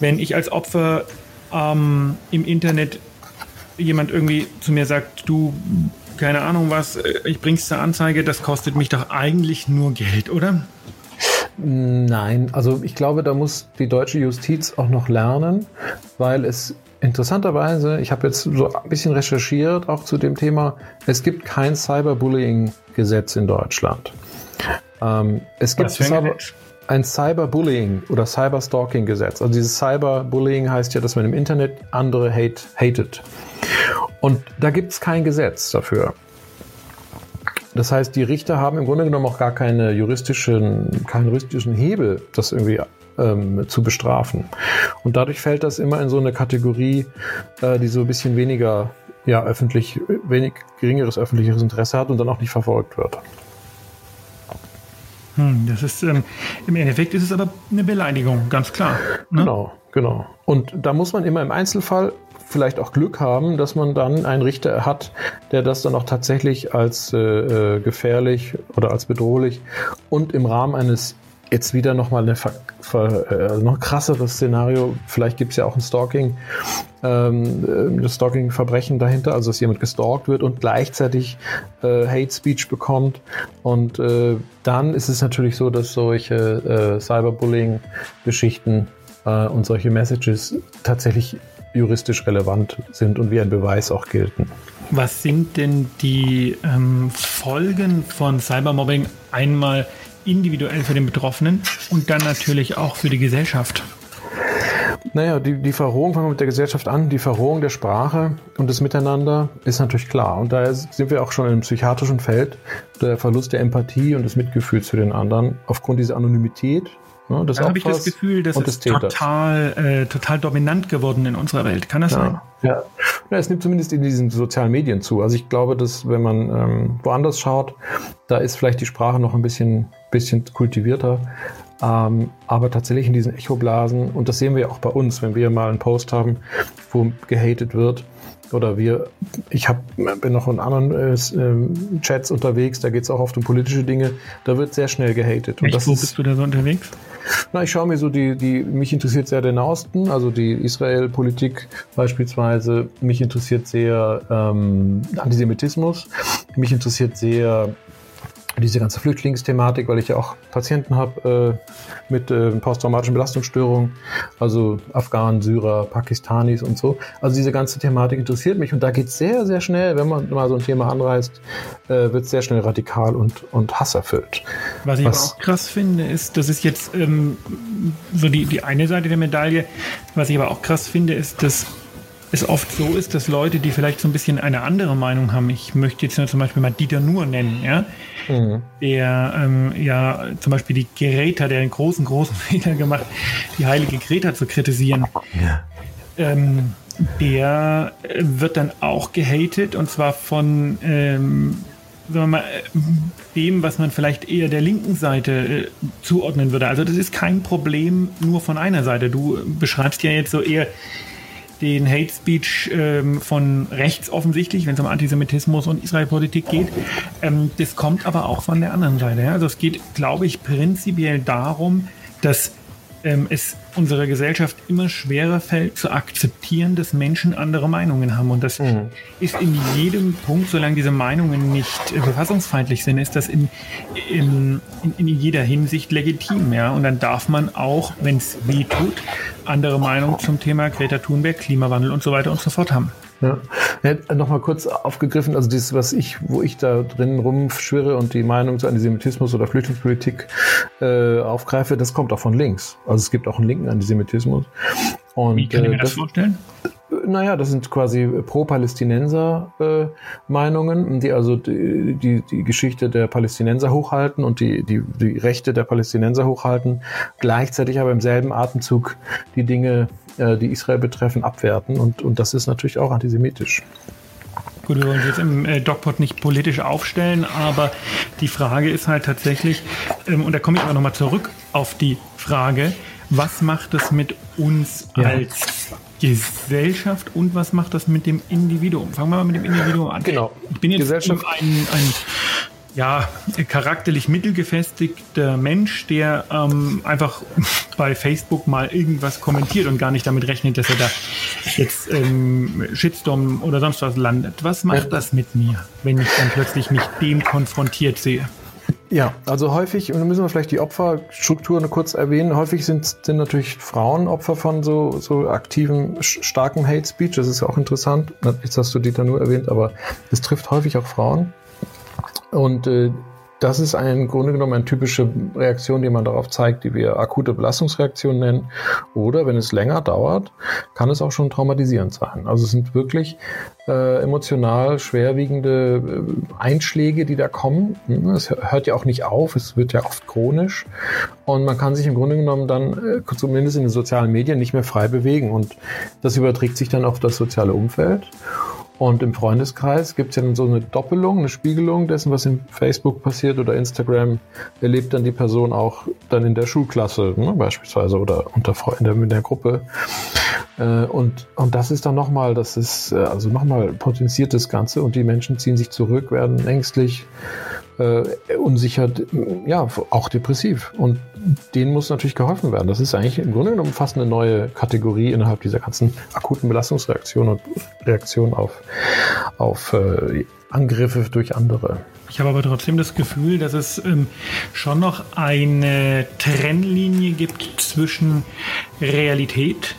wenn 0.00 0.18
ich 0.18 0.34
als 0.34 0.50
Opfer 0.50 1.04
ähm, 1.52 2.16
im 2.30 2.46
Internet 2.46 2.98
jemand 3.76 4.10
irgendwie 4.10 4.46
zu 4.60 4.72
mir 4.72 4.86
sagt, 4.86 5.28
du, 5.28 5.52
keine 6.16 6.40
Ahnung 6.40 6.70
was, 6.70 6.96
äh, 6.96 7.20
ich 7.24 7.40
bring's 7.40 7.68
zur 7.68 7.78
Anzeige, 7.78 8.24
das 8.24 8.42
kostet 8.42 8.74
mich 8.74 8.88
doch 8.88 9.10
eigentlich 9.10 9.68
nur 9.68 9.92
Geld, 9.92 10.30
oder? 10.30 10.66
Nein, 11.58 12.50
also 12.52 12.80
ich 12.82 12.94
glaube, 12.94 13.22
da 13.22 13.32
muss 13.32 13.68
die 13.78 13.88
deutsche 13.88 14.18
Justiz 14.18 14.74
auch 14.76 14.88
noch 14.88 15.08
lernen, 15.08 15.66
weil 16.18 16.44
es 16.44 16.74
interessanterweise, 17.00 18.00
ich 18.00 18.12
habe 18.12 18.26
jetzt 18.26 18.42
so 18.42 18.72
ein 18.72 18.88
bisschen 18.88 19.12
recherchiert, 19.12 19.88
auch 19.88 20.04
zu 20.04 20.18
dem 20.18 20.34
Thema, 20.34 20.76
es 21.06 21.22
gibt 21.22 21.44
kein 21.44 21.74
Cyberbullying-Gesetz 21.74 23.36
in 23.36 23.46
Deutschland. 23.46 24.12
Ähm, 25.00 25.40
es 25.58 25.76
gibt 25.76 25.90
Cyber, 25.90 26.36
ein 26.88 27.04
Cyberbullying 27.04 28.02
oder 28.08 28.26
Cyberstalking-Gesetz. 28.26 29.40
Also 29.40 29.52
dieses 29.52 29.78
Cyberbullying 29.78 30.70
heißt 30.70 30.94
ja, 30.94 31.00
dass 31.00 31.16
man 31.16 31.24
im 31.24 31.34
Internet 31.34 31.78
andere 31.90 32.30
hate, 32.30 32.62
hatet. 32.76 33.22
Und 34.20 34.42
da 34.58 34.70
gibt 34.70 34.92
es 34.92 35.00
kein 35.00 35.24
Gesetz 35.24 35.70
dafür. 35.70 36.14
Das 37.76 37.92
heißt, 37.92 38.16
die 38.16 38.22
Richter 38.22 38.58
haben 38.58 38.78
im 38.78 38.84
Grunde 38.84 39.04
genommen 39.04 39.26
auch 39.26 39.38
gar 39.38 39.52
keine 39.52 39.92
juristischen, 39.92 41.04
keinen 41.06 41.26
juristischen 41.26 41.74
Hebel, 41.74 42.22
das 42.34 42.52
irgendwie 42.52 42.80
ähm, 43.18 43.68
zu 43.68 43.82
bestrafen. 43.82 44.44
Und 45.04 45.16
dadurch 45.16 45.40
fällt 45.40 45.62
das 45.62 45.78
immer 45.78 46.00
in 46.00 46.08
so 46.08 46.18
eine 46.18 46.32
Kategorie, 46.32 47.06
äh, 47.62 47.78
die 47.78 47.88
so 47.88 48.00
ein 48.00 48.06
bisschen 48.06 48.36
weniger, 48.36 48.90
ja, 49.24 49.44
öffentlich, 49.44 50.00
wenig 50.28 50.54
geringeres 50.80 51.18
öffentliches 51.18 51.60
Interesse 51.62 51.98
hat 51.98 52.10
und 52.10 52.18
dann 52.18 52.28
auch 52.28 52.40
nicht 52.40 52.50
verfolgt 52.50 52.96
wird. 52.96 53.18
Hm, 55.36 55.66
das 55.68 55.82
ist 55.82 56.02
ähm, 56.02 56.24
im 56.66 56.76
Endeffekt 56.76 57.12
ist 57.14 57.22
es 57.22 57.32
aber 57.32 57.48
eine 57.70 57.84
Beleidigung, 57.84 58.48
ganz 58.48 58.72
klar. 58.72 58.98
Ne? 59.30 59.40
Genau, 59.40 59.72
genau. 59.92 60.26
Und 60.46 60.72
da 60.74 60.92
muss 60.92 61.12
man 61.12 61.24
immer 61.24 61.42
im 61.42 61.52
Einzelfall 61.52 62.12
vielleicht 62.46 62.78
auch 62.78 62.92
Glück 62.92 63.20
haben, 63.20 63.56
dass 63.56 63.74
man 63.74 63.94
dann 63.94 64.24
einen 64.24 64.42
Richter 64.42 64.86
hat, 64.86 65.12
der 65.52 65.62
das 65.62 65.82
dann 65.82 65.94
auch 65.94 66.04
tatsächlich 66.04 66.74
als 66.74 67.12
äh, 67.12 67.18
äh 67.18 67.80
gefährlich 67.80 68.54
oder 68.76 68.92
als 68.92 69.06
bedrohlich 69.06 69.60
und 70.08 70.32
im 70.32 70.46
Rahmen 70.46 70.74
eines 70.74 71.16
jetzt 71.50 71.74
wieder 71.74 71.94
nochmal 71.94 72.22
eine 72.22 72.36
ver, 72.36 72.54
ver, 72.80 73.30
äh, 73.30 73.58
noch 73.58 73.78
krasseres 73.78 74.34
Szenario. 74.34 74.94
Vielleicht 75.06 75.36
gibt 75.36 75.52
es 75.52 75.56
ja 75.56 75.64
auch 75.64 75.76
ein 75.76 75.80
Stalking, 75.80 76.36
ähm, 77.02 77.98
äh, 77.98 78.02
das 78.02 78.16
Stalking-Verbrechen 78.16 78.98
dahinter, 78.98 79.32
also 79.32 79.50
dass 79.50 79.60
jemand 79.60 79.80
gestalkt 79.80 80.28
wird 80.28 80.42
und 80.42 80.60
gleichzeitig 80.60 81.38
äh, 81.82 82.06
Hate 82.06 82.32
Speech 82.32 82.68
bekommt. 82.68 83.20
Und 83.62 83.98
äh, 83.98 84.36
dann 84.62 84.94
ist 84.94 85.08
es 85.08 85.22
natürlich 85.22 85.56
so, 85.56 85.70
dass 85.70 85.92
solche 85.92 86.34
äh, 86.34 87.00
Cyberbullying-Geschichten 87.00 88.88
äh, 89.24 89.46
und 89.46 89.66
solche 89.66 89.90
Messages 89.90 90.56
tatsächlich 90.82 91.36
juristisch 91.76 92.26
relevant 92.26 92.76
sind 92.92 93.18
und 93.18 93.30
wie 93.30 93.40
ein 93.40 93.50
Beweis 93.50 93.90
auch 93.90 94.06
gelten. 94.06 94.50
Was 94.90 95.22
sind 95.22 95.56
denn 95.56 95.90
die 96.00 96.56
ähm, 96.62 97.10
Folgen 97.10 98.04
von 98.04 98.40
Cybermobbing 98.40 99.06
einmal 99.32 99.86
individuell 100.24 100.82
für 100.82 100.94
den 100.94 101.06
Betroffenen 101.06 101.62
und 101.90 102.10
dann 102.10 102.22
natürlich 102.22 102.76
auch 102.76 102.96
für 102.96 103.08
die 103.08 103.18
Gesellschaft? 103.18 103.82
Naja, 105.12 105.40
die, 105.40 105.62
die 105.62 105.72
Verrohung, 105.72 106.14
fangen 106.14 106.26
wir 106.26 106.30
mit 106.30 106.40
der 106.40 106.46
Gesellschaft 106.46 106.88
an, 106.88 107.08
die 107.08 107.18
Verrohung 107.18 107.60
der 107.60 107.68
Sprache 107.68 108.32
und 108.58 108.68
des 108.68 108.80
Miteinander 108.80 109.48
ist 109.64 109.78
natürlich 109.78 110.08
klar. 110.08 110.38
Und 110.38 110.52
da 110.52 110.72
sind 110.74 111.10
wir 111.10 111.22
auch 111.22 111.32
schon 111.32 111.50
im 111.50 111.60
psychiatrischen 111.60 112.20
Feld, 112.20 112.58
der 113.00 113.16
Verlust 113.16 113.52
der 113.52 113.60
Empathie 113.60 114.14
und 114.14 114.24
des 114.24 114.36
Mitgefühls 114.36 114.90
für 114.90 114.96
den 114.96 115.12
anderen 115.12 115.58
aufgrund 115.66 116.00
dieser 116.00 116.16
Anonymität 116.16 116.90
Ne, 117.28 117.44
das 117.44 117.56
da 117.56 117.64
habe 117.64 117.78
ich 117.78 117.84
das 117.84 118.04
Gefühl, 118.04 118.42
das 118.42 118.56
ist 118.56 118.84
total, 118.84 119.72
äh, 119.76 120.06
total 120.06 120.38
dominant 120.38 120.88
geworden 120.88 121.26
in 121.26 121.34
unserer 121.34 121.64
Welt. 121.64 121.88
Kann 121.88 122.02
das 122.02 122.12
ja, 122.12 122.18
sein? 122.18 122.40
Ja. 122.62 122.82
ja, 123.30 123.38
es 123.38 123.48
nimmt 123.48 123.62
zumindest 123.62 123.92
in 123.92 124.02
diesen 124.02 124.30
sozialen 124.30 124.70
Medien 124.70 125.02
zu. 125.02 125.22
Also 125.22 125.34
ich 125.34 125.48
glaube, 125.48 125.76
dass 125.76 126.08
wenn 126.08 126.22
man 126.22 126.50
ähm, 126.50 127.00
woanders 127.02 127.40
schaut, 127.40 127.74
da 128.28 128.38
ist 128.38 128.56
vielleicht 128.56 128.80
die 128.80 128.86
Sprache 128.86 129.18
noch 129.18 129.34
ein 129.34 129.42
bisschen, 129.42 129.88
bisschen 130.12 130.44
kultivierter. 130.52 131.18
Ähm, 131.82 132.30
aber 132.46 132.70
tatsächlich 132.70 133.08
in 133.08 133.12
diesen 133.12 133.34
Echoblasen, 133.34 134.10
und 134.12 134.28
das 134.28 134.38
sehen 134.38 134.54
wir 134.54 134.70
auch 134.70 134.78
bei 134.78 134.88
uns, 134.88 135.20
wenn 135.20 135.34
wir 135.34 135.50
mal 135.50 135.68
einen 135.68 135.78
Post 135.78 136.12
haben, 136.12 136.38
wo 136.92 137.12
gehatet 137.26 137.74
wird, 137.74 138.04
oder 138.52 138.76
wir, 138.76 139.08
ich 139.50 139.68
hab, 139.68 139.82
bin 139.96 140.32
noch 140.32 140.48
in 140.48 140.60
anderen 140.60 140.92
äh, 140.92 141.16
ähm, 141.34 142.00
Chats 142.02 142.30
unterwegs, 142.30 142.80
da 142.80 142.90
geht 142.90 143.04
es 143.04 143.10
auch 143.10 143.20
oft 143.20 143.36
um 143.36 143.42
politische 143.42 143.84
Dinge, 143.84 144.12
da 144.44 144.56
wird 144.58 144.74
sehr 144.74 144.88
schnell 144.88 145.14
gehatet. 145.14 145.62
Und 145.62 145.74
Echt, 145.74 145.86
wo 145.86 145.92
ist, 145.92 146.00
bist 146.00 146.18
du 146.18 146.22
da 146.22 146.34
so 146.34 146.42
unterwegs? 146.42 146.90
Na, 147.52 147.62
ich 147.62 147.70
schaue 147.70 147.86
mir 147.86 147.96
so 147.96 148.08
die, 148.08 148.36
die, 148.36 148.62
mich 148.62 148.92
interessiert 148.92 149.28
sehr 149.28 149.42
der 149.42 149.52
Nahosten, 149.52 150.10
also 150.10 150.30
die 150.30 150.52
Israel-Politik 150.52 151.68
beispielsweise. 151.96 152.88
Mich 153.00 153.20
interessiert 153.20 153.66
sehr 153.66 154.22
ähm, 154.30 155.02
Antisemitismus. 155.16 156.08
Mich 156.54 156.72
interessiert 156.72 157.16
sehr 157.16 157.74
diese 158.58 158.80
ganze 158.80 159.00
Flüchtlingsthematik, 159.00 159.88
weil 159.88 159.98
ich 159.98 160.08
ja 160.08 160.16
auch 160.16 160.36
Patienten 160.50 160.96
habe 160.96 161.58
äh, 162.08 162.12
mit 162.12 162.30
äh, 162.30 162.50
posttraumatischen 162.52 163.14
Belastungsstörungen, 163.14 163.92
also 164.40 164.78
Afghanen, 164.92 165.42
Syrer, 165.42 165.84
Pakistanis 165.84 166.62
und 166.62 166.78
so. 166.78 166.98
Also 167.20 167.36
diese 167.36 167.52
ganze 167.52 167.78
Thematik 167.78 168.18
interessiert 168.18 168.58
mich 168.58 168.72
und 168.72 168.82
da 168.82 168.90
geht 168.90 169.08
es 169.08 169.18
sehr, 169.18 169.46
sehr 169.46 169.60
schnell, 169.60 169.96
wenn 169.96 170.08
man 170.08 170.30
mal 170.30 170.48
so 170.48 170.54
ein 170.54 170.62
Thema 170.62 170.90
anreißt, 170.90 171.40
äh, 171.88 171.92
wird 172.12 172.24
es 172.24 172.30
sehr 172.30 172.42
schnell 172.42 172.60
radikal 172.60 173.14
und, 173.14 173.44
und 173.52 173.78
hasserfüllt. 173.78 174.42
Was 174.84 174.98
ich 174.98 175.06
Was, 175.06 175.32
auch 175.32 175.38
krass 175.38 175.68
finde, 175.68 176.06
ist, 176.06 176.36
das 176.36 176.48
ist 176.48 176.64
jetzt 176.64 176.94
ähm, 176.94 177.36
so 178.14 178.28
die, 178.28 178.46
die 178.46 178.64
eine 178.64 178.88
Seite 178.88 179.08
der 179.08 179.18
Medaille. 179.18 179.66
Was 180.14 180.30
ich 180.30 180.38
aber 180.38 180.50
auch 180.50 180.62
krass 180.62 180.88
finde, 180.88 181.14
ist, 181.14 181.42
dass 181.42 181.66
es 182.32 182.48
oft 182.48 182.70
so 182.72 182.96
ist, 182.96 183.14
dass 183.14 183.28
Leute, 183.28 183.58
die 183.58 183.70
vielleicht 183.70 184.00
so 184.00 184.08
ein 184.08 184.12
bisschen 184.12 184.38
eine 184.38 184.62
andere 184.62 184.96
Meinung 184.96 185.32
haben, 185.32 185.48
ich 185.50 185.74
möchte 185.74 186.06
jetzt 186.06 186.18
nur 186.18 186.26
zum 186.26 186.40
Beispiel 186.40 186.60
mal 186.60 186.72
Dieter 186.72 187.00
Nuhr 187.00 187.26
nennen, 187.26 187.62
ja, 187.62 187.84
mhm. 188.28 188.62
der 188.80 189.34
ähm, 189.36 189.72
ja 189.80 190.26
zum 190.40 190.50
Beispiel 190.50 190.74
die 190.74 190.86
Greta, 190.96 191.48
der 191.48 191.60
einen 191.60 191.70
großen, 191.70 192.04
großen 192.04 192.34
Fehler 192.36 192.74
gemacht, 192.74 193.06
die 193.58 193.66
heilige 193.66 193.98
Greta 193.98 194.34
zu 194.34 194.46
kritisieren. 194.46 195.06
Ja. 195.40 195.64
Ähm, 196.18 196.72
der 197.20 197.92
äh, 198.02 198.22
wird 198.22 198.56
dann 198.56 198.72
auch 198.80 199.12
gehatet 199.12 199.74
und 199.74 199.90
zwar 199.90 200.12
von 200.12 200.78
ähm, 200.82 201.58
sagen 202.08 202.20
wir 202.20 202.26
mal, 202.26 202.44
dem, 203.34 203.62
was 203.62 203.78
man 203.78 203.90
vielleicht 203.90 204.28
eher 204.28 204.48
der 204.48 204.60
linken 204.60 204.96
Seite 204.96 205.32
äh, 205.32 205.66
zuordnen 206.02 206.52
würde. 206.52 206.68
Also 206.68 206.84
das 206.84 206.96
ist 206.96 207.12
kein 207.12 207.42
Problem 207.42 208.10
nur 208.20 208.40
von 208.40 208.58
einer 208.58 208.84
Seite. 208.84 209.10
Du 209.10 209.38
beschreibst 209.58 210.02
ja 210.02 210.10
jetzt 210.10 210.30
so 210.30 210.40
eher 210.40 210.68
den 211.60 211.88
Hate 211.88 212.12
Speech 212.12 212.70
ähm, 212.72 213.20
von 213.20 213.66
rechts 213.70 214.10
offensichtlich, 214.10 214.66
wenn 214.66 214.74
es 214.74 214.80
um 214.80 214.86
Antisemitismus 214.86 215.66
und 215.66 215.82
Israelpolitik 215.82 216.48
geht. 216.48 216.68
Ähm, 217.22 217.50
das 217.58 217.76
kommt 217.76 218.06
aber 218.06 218.26
auch 218.28 218.42
von 218.42 218.60
der 218.60 218.72
anderen 218.72 218.98
Seite. 218.98 219.22
Ja? 219.22 219.32
Also 219.32 219.46
es 219.46 219.58
geht, 219.58 219.80
glaube 219.94 220.26
ich, 220.26 220.42
prinzipiell 220.42 221.18
darum, 221.18 221.88
dass 222.20 222.52
ähm, 223.06 223.28
es 223.30 223.56
unserer 223.76 224.06
Gesellschaft 224.06 224.56
immer 224.66 224.88
schwerer 224.88 225.40
fällt 225.40 225.78
zu 225.78 225.90
akzeptieren, 225.90 226.74
dass 226.74 226.92
Menschen 226.92 227.34
andere 227.34 227.68
Meinungen 227.68 228.18
haben. 228.18 228.32
Und 228.32 228.42
das 228.42 228.58
mhm. 228.58 228.90
ist 229.20 229.40
in 229.40 229.56
jedem 229.76 230.14
Punkt, 230.14 230.50
solange 230.50 230.74
diese 230.74 230.90
Meinungen 230.90 231.52
nicht 231.52 231.92
äh, 231.94 232.00
verfassungsfeindlich 232.00 232.82
sind, 232.82 232.98
ist 232.98 233.14
das 233.14 233.28
in, 233.28 233.48
in, 234.10 234.60
in, 234.82 234.94
in 234.98 235.06
jeder 235.06 235.42
Hinsicht 235.42 235.92
legitim. 235.92 236.52
Ja? 236.52 236.72
Und 236.72 236.82
dann 236.82 236.98
darf 236.98 237.28
man 237.28 237.54
auch, 237.54 237.92
wenn 238.00 238.16
es 238.16 238.38
weh 238.44 238.64
tut, 238.64 238.94
andere 239.44 239.78
Meinungen 239.78 240.18
zum 240.18 240.40
Thema 240.40 240.68
Greta 240.68 240.98
Thunberg, 240.98 241.38
Klimawandel 241.38 241.92
und 241.92 242.02
so 242.02 242.10
weiter 242.10 242.32
und 242.32 242.40
so 242.40 242.50
fort 242.50 242.72
haben. 242.72 242.90
Ja. 243.20 243.38
ja 243.82 244.14
Nochmal 244.14 244.40
kurz 244.40 244.66
aufgegriffen, 244.66 245.34
also 245.34 245.48
das, 245.48 245.72
was 245.72 245.92
ich, 245.92 246.18
wo 246.28 246.42
ich 246.42 246.56
da 246.56 246.82
drin 246.82 247.18
rumschwirre 247.18 247.96
und 247.96 248.14
die 248.14 248.22
Meinung 248.22 248.58
zu 248.58 248.68
Antisemitismus 248.68 249.34
oder 249.34 249.46
Flüchtlingspolitik 249.46 250.26
äh, 250.80 251.20
aufgreife, 251.20 251.76
das 251.76 251.94
kommt 251.94 252.12
auch 252.12 252.18
von 252.18 252.34
links. 252.34 252.76
Also 252.86 253.02
es 253.02 253.10
gibt 253.10 253.28
auch 253.28 253.38
einen 253.38 253.48
linken 253.48 253.68
Antisemitismus. 253.68 254.44
Und, 255.16 255.36
Wie 255.36 255.48
kann 255.48 255.64
ich 255.64 255.70
mir 255.70 255.76
äh, 255.76 255.78
das, 255.78 255.90
das 255.90 255.98
vorstellen? 255.98 256.36
Naja, 257.06 257.36
das 257.36 257.50
sind 257.50 257.70
quasi 257.70 258.06
Pro-Palästinenser-Meinungen, 258.06 260.96
äh, 260.96 260.98
die 261.00 261.10
also 261.10 261.36
die, 261.36 261.94
die, 261.94 262.22
die 262.30 262.44
Geschichte 262.44 262.90
der 262.90 263.08
Palästinenser 263.08 263.72
hochhalten 263.72 264.22
und 264.22 264.38
die, 264.40 264.62
die, 264.62 264.82
die 265.00 265.16
Rechte 265.18 265.54
der 265.54 265.64
Palästinenser 265.64 266.26
hochhalten, 266.26 266.82
gleichzeitig 267.18 267.80
aber 267.80 267.92
im 267.92 268.02
selben 268.02 268.30
Atemzug 268.30 268.98
die 269.34 269.44
Dinge, 269.44 269.88
äh, 270.18 270.36
die 270.36 270.52
Israel 270.52 270.76
betreffen, 270.78 271.24
abwerten. 271.24 271.80
Und, 271.80 272.02
und 272.02 272.18
das 272.18 272.34
ist 272.34 272.46
natürlich 272.46 272.76
auch 272.78 272.90
antisemitisch. 272.92 273.62
Gut, 274.66 274.76
wir 274.76 274.86
wollen 274.86 274.98
uns 274.98 275.06
jetzt 275.06 275.18
im 275.18 275.46
äh, 275.46 275.60
DocPod 275.60 275.98
nicht 275.98 276.20
politisch 276.20 276.60
aufstellen, 276.60 277.24
aber 277.24 277.72
die 278.20 278.28
Frage 278.28 278.68
ist 278.68 278.86
halt 278.86 279.06
tatsächlich, 279.06 279.62
ähm, 280.08 280.22
und 280.24 280.34
da 280.34 280.40
komme 280.40 280.58
ich 280.58 280.64
aber 280.64 280.74
nochmal 280.74 280.92
zurück 280.92 281.30
auf 281.52 281.72
die 281.74 281.96
Frage, 282.16 282.74
was 283.10 283.42
macht 283.42 283.74
es 283.74 283.90
mit 283.90 284.14
uns 284.36 284.88
ja. 284.96 285.04
als 285.04 285.36
Gesellschaft 286.00 287.10
und 287.14 287.34
was 287.34 287.52
macht 287.52 287.74
das 287.74 287.88
mit 287.88 288.06
dem 288.06 288.20
Individuum? 288.28 288.92
Fangen 288.92 289.10
wir 289.10 289.16
mal 289.16 289.24
mit 289.24 289.36
dem 289.36 289.44
Individuum 289.44 289.90
an. 289.90 290.02
Genau. 290.02 290.32
Ich 290.50 290.60
bin 290.60 290.70
jetzt 290.70 290.80
Gesellschaft. 290.80 291.24
ein, 291.26 291.66
ein 291.72 291.94
ja, 292.76 293.08
charakterlich 293.48 294.08
mittelgefestigter 294.08 295.38
Mensch, 295.38 295.86
der 295.86 296.26
ähm, 296.30 296.82
einfach 296.84 297.22
bei 297.78 297.94
Facebook 297.94 298.46
mal 298.46 298.66
irgendwas 298.66 299.22
kommentiert 299.22 299.66
und 299.66 299.78
gar 299.78 299.90
nicht 299.90 300.06
damit 300.06 300.28
rechnet, 300.28 300.58
dass 300.58 300.68
er 300.68 300.76
da 300.76 300.90
jetzt 301.56 301.90
ähm, 301.90 302.68
Shitstorm 302.74 303.42
oder 303.42 303.60
sonst 303.60 303.80
was 303.80 303.96
landet. 303.96 304.44
Was 304.44 304.62
macht 304.62 304.92
das 304.92 305.14
mit 305.14 305.34
mir, 305.34 305.64
wenn 305.84 305.98
ich 305.98 306.08
dann 306.18 306.28
plötzlich 306.28 306.70
mich 306.70 306.82
dem 307.00 307.24
konfrontiert 307.24 307.98
sehe? 307.98 308.28
Ja, 308.88 309.14
also 309.26 309.52
häufig, 309.52 309.92
und 309.92 309.98
da 309.98 310.04
müssen 310.04 310.22
wir 310.22 310.28
vielleicht 310.28 310.52
die 310.52 310.60
Opferstrukturen 310.60 311.68
kurz 311.70 311.94
erwähnen, 311.94 312.36
häufig 312.36 312.64
sind, 312.64 312.96
sind 313.02 313.16
natürlich 313.16 313.56
Frauen 313.56 314.06
Opfer 314.06 314.36
von 314.36 314.62
so, 314.62 314.98
so 315.00 315.28
aktiven, 315.28 315.96
starken 316.02 316.66
Hate 316.66 316.86
Speech. 316.86 317.16
Das 317.16 317.26
ist 317.26 317.40
ja 317.40 317.48
auch 317.48 317.58
interessant. 317.58 318.12
Jetzt 318.42 318.58
hast 318.58 318.74
du 318.74 318.78
Dieter 318.78 319.02
nur 319.02 319.20
erwähnt, 319.20 319.48
aber 319.48 319.72
es 320.12 320.20
trifft 320.20 320.50
häufig 320.50 320.76
auch 320.76 320.86
Frauen. 320.86 321.32
Und 322.30 322.66
äh, 322.66 322.92
das 323.40 323.60
ist 323.60 323.74
im 323.74 324.08
Grunde 324.08 324.32
genommen 324.32 324.54
eine 324.54 324.64
typische 324.64 325.10
Reaktion, 325.34 325.82
die 325.82 325.90
man 325.90 326.04
darauf 326.04 326.30
zeigt, 326.30 326.64
die 326.64 326.72
wir 326.72 326.98
akute 326.98 327.34
Belastungsreaktion 327.34 328.18
nennen. 328.18 328.50
Oder 328.94 329.26
wenn 329.26 329.36
es 329.36 329.52
länger 329.52 329.82
dauert, 329.82 330.32
kann 330.74 330.88
es 330.88 331.02
auch 331.02 331.12
schon 331.12 331.28
traumatisierend 331.28 331.92
sein. 331.92 332.26
Also 332.26 332.44
es 332.44 332.50
sind 332.50 332.74
wirklich 332.74 333.18
äh, 333.68 334.02
emotional 334.02 334.78
schwerwiegende 334.78 335.82
äh, 335.86 336.34
Einschläge, 336.38 337.04
die 337.04 337.16
da 337.16 337.28
kommen. 337.28 337.76
Hm, 337.86 338.10
es 338.10 338.30
hört 338.30 338.66
ja 338.66 338.74
auch 338.74 338.86
nicht 338.86 339.04
auf, 339.04 339.36
es 339.36 339.56
wird 339.56 339.74
ja 339.74 339.84
oft 339.84 340.06
chronisch. 340.06 340.64
Und 341.26 341.44
man 341.44 341.58
kann 341.58 341.74
sich 341.74 341.86
im 341.86 341.94
Grunde 341.94 342.16
genommen 342.16 342.48
dann, 342.48 343.02
äh, 343.02 343.16
zumindest 343.16 343.56
in 343.56 343.64
den 343.64 343.70
sozialen 343.70 344.12
Medien, 344.12 344.38
nicht 344.38 344.54
mehr 344.54 344.64
frei 344.64 344.88
bewegen. 344.88 345.30
Und 345.30 345.56
das 346.00 346.16
überträgt 346.16 346.56
sich 346.56 346.70
dann 346.70 346.86
auf 346.86 347.00
das 347.00 347.16
soziale 347.16 347.52
Umfeld. 347.52 348.10
Und 348.78 349.02
im 349.02 349.14
Freundeskreis 349.14 349.96
gibt 349.96 350.10
es 350.10 350.16
ja 350.16 350.22
dann 350.22 350.34
so 350.34 350.44
eine 350.44 350.60
Doppelung, 350.60 351.18
eine 351.18 351.28
Spiegelung 351.28 351.88
dessen, 351.88 352.12
was 352.12 352.26
in 352.26 352.40
Facebook 352.50 353.02
passiert 353.02 353.38
oder 353.38 353.54
Instagram, 353.54 354.18
erlebt 354.60 354.92
dann 354.92 355.02
die 355.02 355.12
Person 355.12 355.52
auch 355.52 355.84
dann 356.10 356.26
in 356.26 356.34
der 356.34 356.46
Schulklasse 356.46 357.14
ne, 357.16 357.32
beispielsweise 357.32 357.98
oder 357.98 358.24
unter 358.34 358.54
Freunden 358.54 359.02
in 359.02 359.08
der 359.08 359.22
Gruppe. 359.22 359.62
Äh, 360.58 360.84
und, 360.84 361.26
und 361.36 361.54
das 361.54 361.70
ist 361.70 361.86
dann 361.86 361.94
nochmal, 361.94 362.34
das 362.34 362.56
ist 362.56 362.92
äh, 362.92 362.96
also 362.96 363.30
nochmal 363.30 363.72
potenziert 363.72 364.34
das 364.34 364.48
Ganze 364.48 364.82
und 364.82 364.94
die 364.94 365.04
Menschen 365.04 365.38
ziehen 365.38 365.56
sich 365.56 365.70
zurück, 365.70 366.10
werden 366.12 366.46
ängstlich, 366.46 367.06
äh, 367.78 368.36
unsicher, 368.36 368.88
ja, 369.46 369.68
auch 369.90 370.08
depressiv. 370.08 370.72
Und 370.76 370.98
denen 371.54 371.72
muss 371.72 371.90
natürlich 371.90 372.14
geholfen 372.14 372.52
werden. 372.52 372.68
Das 372.68 372.80
ist 372.80 372.94
eigentlich 372.94 373.18
im 373.18 373.32
Grunde 373.32 373.52
genommen 373.52 373.72
fast 373.72 373.96
eine 373.96 374.06
neue 374.06 374.48
Kategorie 374.48 375.12
innerhalb 375.12 375.40
dieser 375.40 375.60
ganzen 375.60 375.94
akuten 376.14 376.48
Belastungsreaktion 376.48 377.28
und 377.28 377.40
Reaktion 377.84 378.34
auf, 378.34 378.62
auf 379.38 379.72
äh, 379.72 380.24
Angriffe 380.50 381.06
durch 381.10 381.34
andere. 381.34 381.78
Ich 382.08 382.20
habe 382.20 382.30
aber 382.30 382.42
trotzdem 382.42 382.76
das 382.76 382.94
Gefühl, 382.94 383.38
dass 383.38 383.52
es 383.52 383.84
ähm, 383.84 384.06
schon 384.52 384.78
noch 384.78 385.04
eine 385.16 386.06
Trennlinie 386.18 387.12
gibt 387.12 387.60
zwischen 387.60 388.22
Realität 388.80 389.74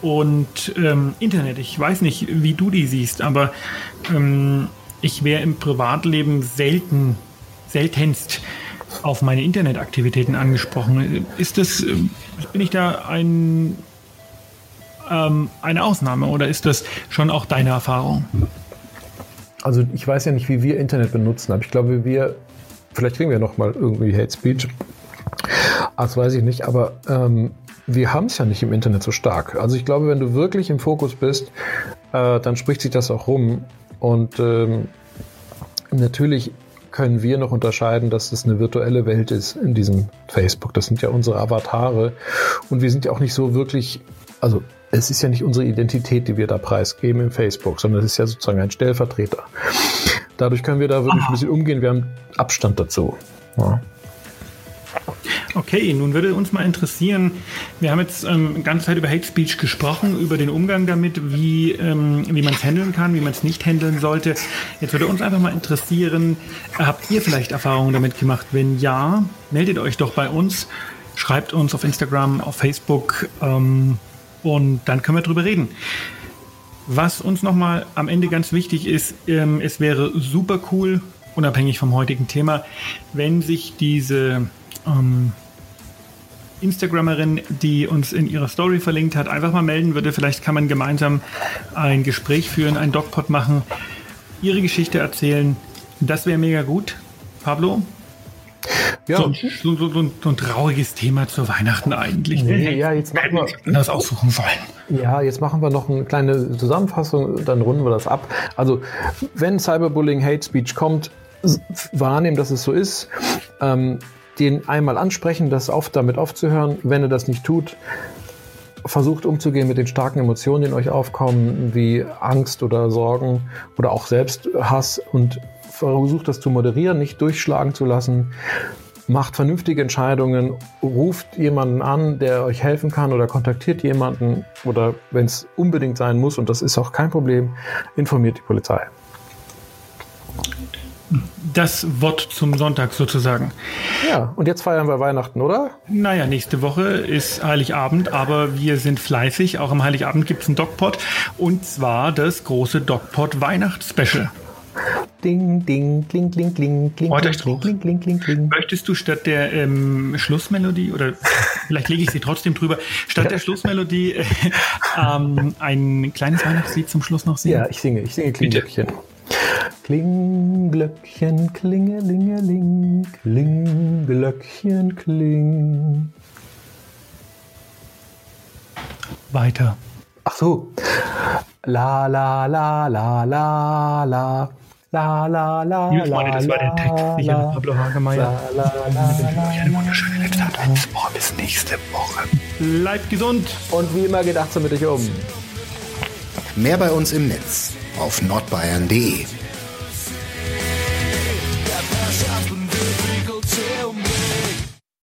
und 0.00 0.74
ähm, 0.76 1.14
Internet. 1.18 1.58
Ich 1.58 1.78
weiß 1.78 2.00
nicht, 2.00 2.26
wie 2.42 2.54
du 2.54 2.70
die 2.70 2.86
siehst, 2.86 3.22
aber 3.22 3.52
ähm, 4.14 4.68
ich 5.04 5.22
wäre 5.22 5.42
im 5.42 5.56
Privatleben 5.56 6.42
selten, 6.42 7.16
seltenst 7.68 8.40
auf 9.02 9.20
meine 9.20 9.42
Internetaktivitäten 9.42 10.34
angesprochen. 10.34 11.26
Ist 11.36 11.58
das, 11.58 11.82
äh, 11.82 11.94
bin 12.52 12.62
ich 12.62 12.70
da 12.70 13.04
ein, 13.06 13.76
ähm, 15.10 15.50
eine 15.60 15.84
Ausnahme 15.84 16.26
oder 16.26 16.48
ist 16.48 16.64
das 16.64 16.84
schon 17.10 17.28
auch 17.28 17.44
deine 17.44 17.68
Erfahrung? 17.70 18.24
Also 19.62 19.84
ich 19.92 20.08
weiß 20.08 20.24
ja 20.24 20.32
nicht, 20.32 20.48
wie 20.48 20.62
wir 20.62 20.78
Internet 20.78 21.12
benutzen, 21.12 21.52
aber 21.52 21.62
ich 21.62 21.70
glaube, 21.70 22.06
wir, 22.06 22.36
vielleicht 22.94 23.16
kriegen 23.16 23.28
wir 23.30 23.38
noch 23.38 23.58
mal 23.58 23.72
irgendwie 23.72 24.16
Hate 24.16 24.32
Speech. 24.32 24.68
Das 25.98 26.16
weiß 26.16 26.32
ich 26.32 26.42
nicht, 26.42 26.66
aber 26.66 26.92
ähm, 27.08 27.50
wir 27.86 28.14
haben 28.14 28.26
es 28.26 28.38
ja 28.38 28.46
nicht 28.46 28.62
im 28.62 28.72
Internet 28.72 29.02
so 29.02 29.10
stark. 29.10 29.56
Also 29.56 29.76
ich 29.76 29.84
glaube, 29.84 30.08
wenn 30.08 30.20
du 30.20 30.32
wirklich 30.32 30.70
im 30.70 30.78
Fokus 30.78 31.14
bist, 31.14 31.52
äh, 32.12 32.40
dann 32.40 32.56
spricht 32.56 32.80
sich 32.80 32.90
das 32.90 33.10
auch 33.10 33.26
rum. 33.26 33.64
Und 34.04 34.38
ähm, 34.38 34.88
natürlich 35.90 36.52
können 36.90 37.22
wir 37.22 37.38
noch 37.38 37.52
unterscheiden, 37.52 38.10
dass 38.10 38.32
es 38.32 38.44
eine 38.44 38.58
virtuelle 38.58 39.06
Welt 39.06 39.30
ist 39.30 39.56
in 39.56 39.72
diesem 39.72 40.10
Facebook. 40.28 40.74
Das 40.74 40.84
sind 40.84 41.00
ja 41.00 41.08
unsere 41.08 41.38
Avatare. 41.38 42.12
Und 42.68 42.82
wir 42.82 42.90
sind 42.90 43.06
ja 43.06 43.12
auch 43.12 43.20
nicht 43.20 43.32
so 43.32 43.54
wirklich, 43.54 44.02
also 44.42 44.62
es 44.90 45.08
ist 45.08 45.22
ja 45.22 45.30
nicht 45.30 45.42
unsere 45.42 45.64
Identität, 45.64 46.28
die 46.28 46.36
wir 46.36 46.46
da 46.46 46.58
preisgeben 46.58 47.22
im 47.22 47.30
Facebook, 47.30 47.80
sondern 47.80 48.00
es 48.04 48.12
ist 48.12 48.18
ja 48.18 48.26
sozusagen 48.26 48.60
ein 48.60 48.70
Stellvertreter. 48.70 49.42
Dadurch 50.36 50.62
können 50.62 50.80
wir 50.80 50.88
da 50.88 51.02
wirklich 51.02 51.24
ein 51.24 51.32
bisschen 51.32 51.48
umgehen. 51.48 51.80
Wir 51.80 51.88
haben 51.88 52.06
Abstand 52.36 52.78
dazu. 52.78 53.16
Ja. 53.56 53.80
Okay, 55.56 55.94
nun 55.94 56.14
würde 56.14 56.34
uns 56.34 56.52
mal 56.52 56.64
interessieren, 56.64 57.30
wir 57.78 57.92
haben 57.92 58.00
jetzt 58.00 58.24
ähm, 58.24 58.64
ganze 58.64 58.86
Zeit 58.86 58.96
über 58.98 59.08
Hate 59.08 59.22
Speech 59.24 59.56
gesprochen, 59.56 60.18
über 60.18 60.36
den 60.36 60.50
Umgang 60.50 60.84
damit, 60.84 61.32
wie, 61.32 61.70
ähm, 61.70 62.24
wie 62.28 62.42
man 62.42 62.54
es 62.54 62.64
handeln 62.64 62.92
kann, 62.92 63.14
wie 63.14 63.20
man 63.20 63.30
es 63.30 63.44
nicht 63.44 63.64
handeln 63.64 64.00
sollte. 64.00 64.34
Jetzt 64.80 64.92
würde 64.92 65.06
uns 65.06 65.22
einfach 65.22 65.38
mal 65.38 65.52
interessieren, 65.52 66.36
habt 66.76 67.08
ihr 67.08 67.22
vielleicht 67.22 67.52
Erfahrungen 67.52 67.92
damit 67.92 68.18
gemacht? 68.18 68.46
Wenn 68.50 68.80
ja, 68.80 69.24
meldet 69.52 69.78
euch 69.78 69.96
doch 69.96 70.12
bei 70.12 70.28
uns, 70.28 70.66
schreibt 71.14 71.52
uns 71.52 71.72
auf 71.72 71.84
Instagram, 71.84 72.40
auf 72.40 72.56
Facebook 72.56 73.28
ähm, 73.40 73.98
und 74.42 74.80
dann 74.86 75.02
können 75.02 75.18
wir 75.18 75.22
drüber 75.22 75.44
reden. 75.44 75.68
Was 76.88 77.20
uns 77.20 77.44
nochmal 77.44 77.86
am 77.94 78.08
Ende 78.08 78.26
ganz 78.26 78.52
wichtig 78.52 78.88
ist, 78.88 79.14
ähm, 79.28 79.60
es 79.60 79.78
wäre 79.78 80.10
super 80.18 80.58
cool, 80.72 81.00
unabhängig 81.36 81.78
vom 81.78 81.94
heutigen 81.94 82.26
Thema, 82.26 82.64
wenn 83.12 83.40
sich 83.40 83.74
diese 83.78 84.48
ähm, 84.84 85.32
Instagramerin, 86.60 87.40
die 87.48 87.86
uns 87.86 88.12
in 88.12 88.28
ihrer 88.28 88.48
Story 88.48 88.80
verlinkt 88.80 89.16
hat, 89.16 89.28
einfach 89.28 89.52
mal 89.52 89.62
melden 89.62 89.94
würde. 89.94 90.12
Vielleicht 90.12 90.42
kann 90.42 90.54
man 90.54 90.68
gemeinsam 90.68 91.20
ein 91.74 92.02
Gespräch 92.02 92.50
führen, 92.50 92.76
ein 92.76 92.92
Dogpod 92.92 93.30
machen, 93.30 93.62
ihre 94.42 94.62
Geschichte 94.62 94.98
erzählen. 94.98 95.56
Das 96.00 96.26
wäre 96.26 96.38
mega 96.38 96.62
gut. 96.62 96.96
Pablo, 97.42 97.82
ja. 99.06 99.18
So, 99.18 99.32
so, 99.32 99.76
so, 99.76 99.88
so, 100.22 100.28
ein 100.30 100.36
trauriges 100.36 100.94
Thema 100.94 101.28
zu 101.28 101.46
Weihnachten 101.46 101.92
eigentlich. 101.92 102.42
Nee, 102.42 102.74
ja, 102.74 102.92
jetzt 102.92 103.12
machen 103.12 103.32
wir 103.64 103.72
das 103.72 103.90
aussuchen 103.90 104.30
sollen. 104.30 104.48
Ja, 105.02 105.20
jetzt 105.20 105.40
machen 105.40 105.60
wir 105.60 105.68
noch 105.70 105.90
eine 105.90 106.04
kleine 106.04 106.56
Zusammenfassung, 106.56 107.44
dann 107.44 107.60
runden 107.60 107.84
wir 107.84 107.90
das 107.90 108.06
ab. 108.06 108.26
Also, 108.56 108.80
wenn 109.34 109.58
Cyberbullying, 109.58 110.24
Hate 110.24 110.42
Speech 110.42 110.74
kommt, 110.74 111.10
wahrnehmen, 111.92 112.36
dass 112.36 112.50
es 112.50 112.62
so 112.62 112.72
ist. 112.72 113.08
Ähm, 113.60 113.98
den 114.38 114.68
einmal 114.68 114.98
ansprechen, 114.98 115.50
das 115.50 115.70
oft 115.70 115.94
damit 115.96 116.18
aufzuhören. 116.18 116.78
Wenn 116.82 117.02
er 117.02 117.08
das 117.08 117.28
nicht 117.28 117.44
tut, 117.44 117.76
versucht 118.86 119.26
umzugehen 119.26 119.68
mit 119.68 119.78
den 119.78 119.86
starken 119.86 120.18
Emotionen, 120.18 120.62
die 120.62 120.68
in 120.68 120.74
euch 120.74 120.90
aufkommen, 120.90 121.74
wie 121.74 122.04
Angst 122.20 122.62
oder 122.62 122.90
Sorgen 122.90 123.42
oder 123.78 123.92
auch 123.92 124.06
Selbsthass 124.06 125.00
und 125.12 125.40
versucht 125.70 126.28
das 126.28 126.40
zu 126.40 126.50
moderieren, 126.50 126.98
nicht 126.98 127.20
durchschlagen 127.20 127.74
zu 127.74 127.84
lassen. 127.84 128.32
Macht 129.06 129.36
vernünftige 129.36 129.82
Entscheidungen, 129.82 130.54
ruft 130.82 131.36
jemanden 131.36 131.82
an, 131.82 132.18
der 132.18 132.44
euch 132.44 132.62
helfen 132.62 132.90
kann 132.90 133.12
oder 133.12 133.26
kontaktiert 133.26 133.82
jemanden 133.82 134.46
oder 134.64 134.94
wenn 135.10 135.26
es 135.26 135.46
unbedingt 135.56 135.98
sein 135.98 136.18
muss, 136.18 136.38
und 136.38 136.48
das 136.48 136.62
ist 136.62 136.78
auch 136.78 136.92
kein 136.92 137.10
Problem, 137.10 137.54
informiert 137.96 138.38
die 138.38 138.42
Polizei 138.42 138.86
das 141.54 141.86
Wort 142.00 142.20
zum 142.20 142.58
Sonntag 142.58 142.92
sozusagen. 142.92 143.52
Ja, 144.08 144.32
und 144.36 144.46
jetzt 144.46 144.62
feiern 144.62 144.88
wir 144.88 145.00
Weihnachten, 145.00 145.40
oder? 145.40 145.70
Naja, 145.88 146.26
nächste 146.26 146.62
Woche 146.62 146.82
ist 146.82 147.42
Heiligabend, 147.42 148.12
aber 148.12 148.58
wir 148.58 148.76
sind 148.78 149.00
fleißig. 149.00 149.58
Auch 149.58 149.70
am 149.70 149.82
Heiligabend 149.82 150.26
gibt 150.26 150.42
es 150.42 150.48
einen 150.48 150.56
Dogpot 150.56 150.98
und 151.38 151.64
zwar 151.64 152.12
das 152.12 152.44
große 152.44 152.80
Dogpot 152.80 153.40
Weihnachtsspecial. 153.40 154.30
Ding, 155.22 155.64
ding, 155.64 156.06
kling, 156.08 156.30
kling, 156.30 156.52
kling, 156.52 156.94
kling, 156.96 157.10
oh, 157.10 157.16
kling, 157.16 157.60
kling, 157.60 157.80
kling, 157.80 158.00
kling, 158.00 158.20
kling. 158.20 158.48
Möchtest 158.48 158.86
du 158.88 158.94
statt 158.94 159.24
der 159.24 159.52
ähm, 159.54 160.18
Schlussmelodie, 160.18 160.92
oder 160.92 161.14
vielleicht 161.66 161.88
lege 161.88 162.02
ich 162.02 162.10
sie 162.10 162.20
trotzdem 162.20 162.52
drüber, 162.52 162.78
statt 163.08 163.24
ja. 163.24 163.30
der 163.30 163.38
Schlussmelodie 163.38 164.16
äh, 164.16 164.24
ähm, 164.98 165.54
ein 165.60 166.12
kleines 166.12 166.44
Weihnachtslied 166.44 166.90
zum 166.90 167.02
Schluss 167.02 167.24
noch 167.24 167.38
singen? 167.38 167.54
Ja, 167.54 167.66
ich 167.70 167.80
singe, 167.80 168.02
ich 168.02 168.14
singe 168.14 168.32
Klinglöckchen. 168.32 168.88
Klingglöckchen, 169.84 171.52
klingelingeling, 171.52 173.06
Klinglöckchen, 173.20 174.96
kling. 174.96 176.10
Weiter. 179.30 179.76
Ach 180.24 180.32
so. 180.32 180.68
La 181.66 182.06
la 182.06 182.46
la 182.46 182.88
la 182.88 183.24
la 183.24 184.04
la. 184.04 184.48
La 184.90 185.26
la 185.26 185.62
la 185.64 185.90
Liebe 185.90 186.06
Freunde, 186.06 186.32
das 186.32 186.48
war 186.48 186.58
der 186.58 186.74
Text. 186.76 187.04
Ich 187.18 187.26
bin 187.26 187.36
Pablo 187.36 187.76
Hagemeyer. 187.76 188.40
La, 188.56 188.62
la, 188.64 188.88
la, 188.94 189.48
eine 189.48 189.74
wunderschöne 189.74 190.24
letzte 190.24 190.44
Adventswoche. 190.44 191.12
Bis 191.12 191.36
nächste 191.36 191.74
Woche. 191.92 192.26
Bleibt 192.58 193.10
gesund. 193.10 193.54
Und 193.70 193.94
wie 193.94 194.06
immer 194.06 194.24
geht 194.24 194.38
achtsam 194.38 194.62
mit 194.62 194.72
euch 194.72 194.86
um. 194.86 195.06
Mehr 196.56 196.78
bei 196.78 196.90
uns 196.90 197.12
im 197.12 197.28
Netz 197.28 197.74
auf 198.00 198.22
nordbayern.de. 198.22 199.26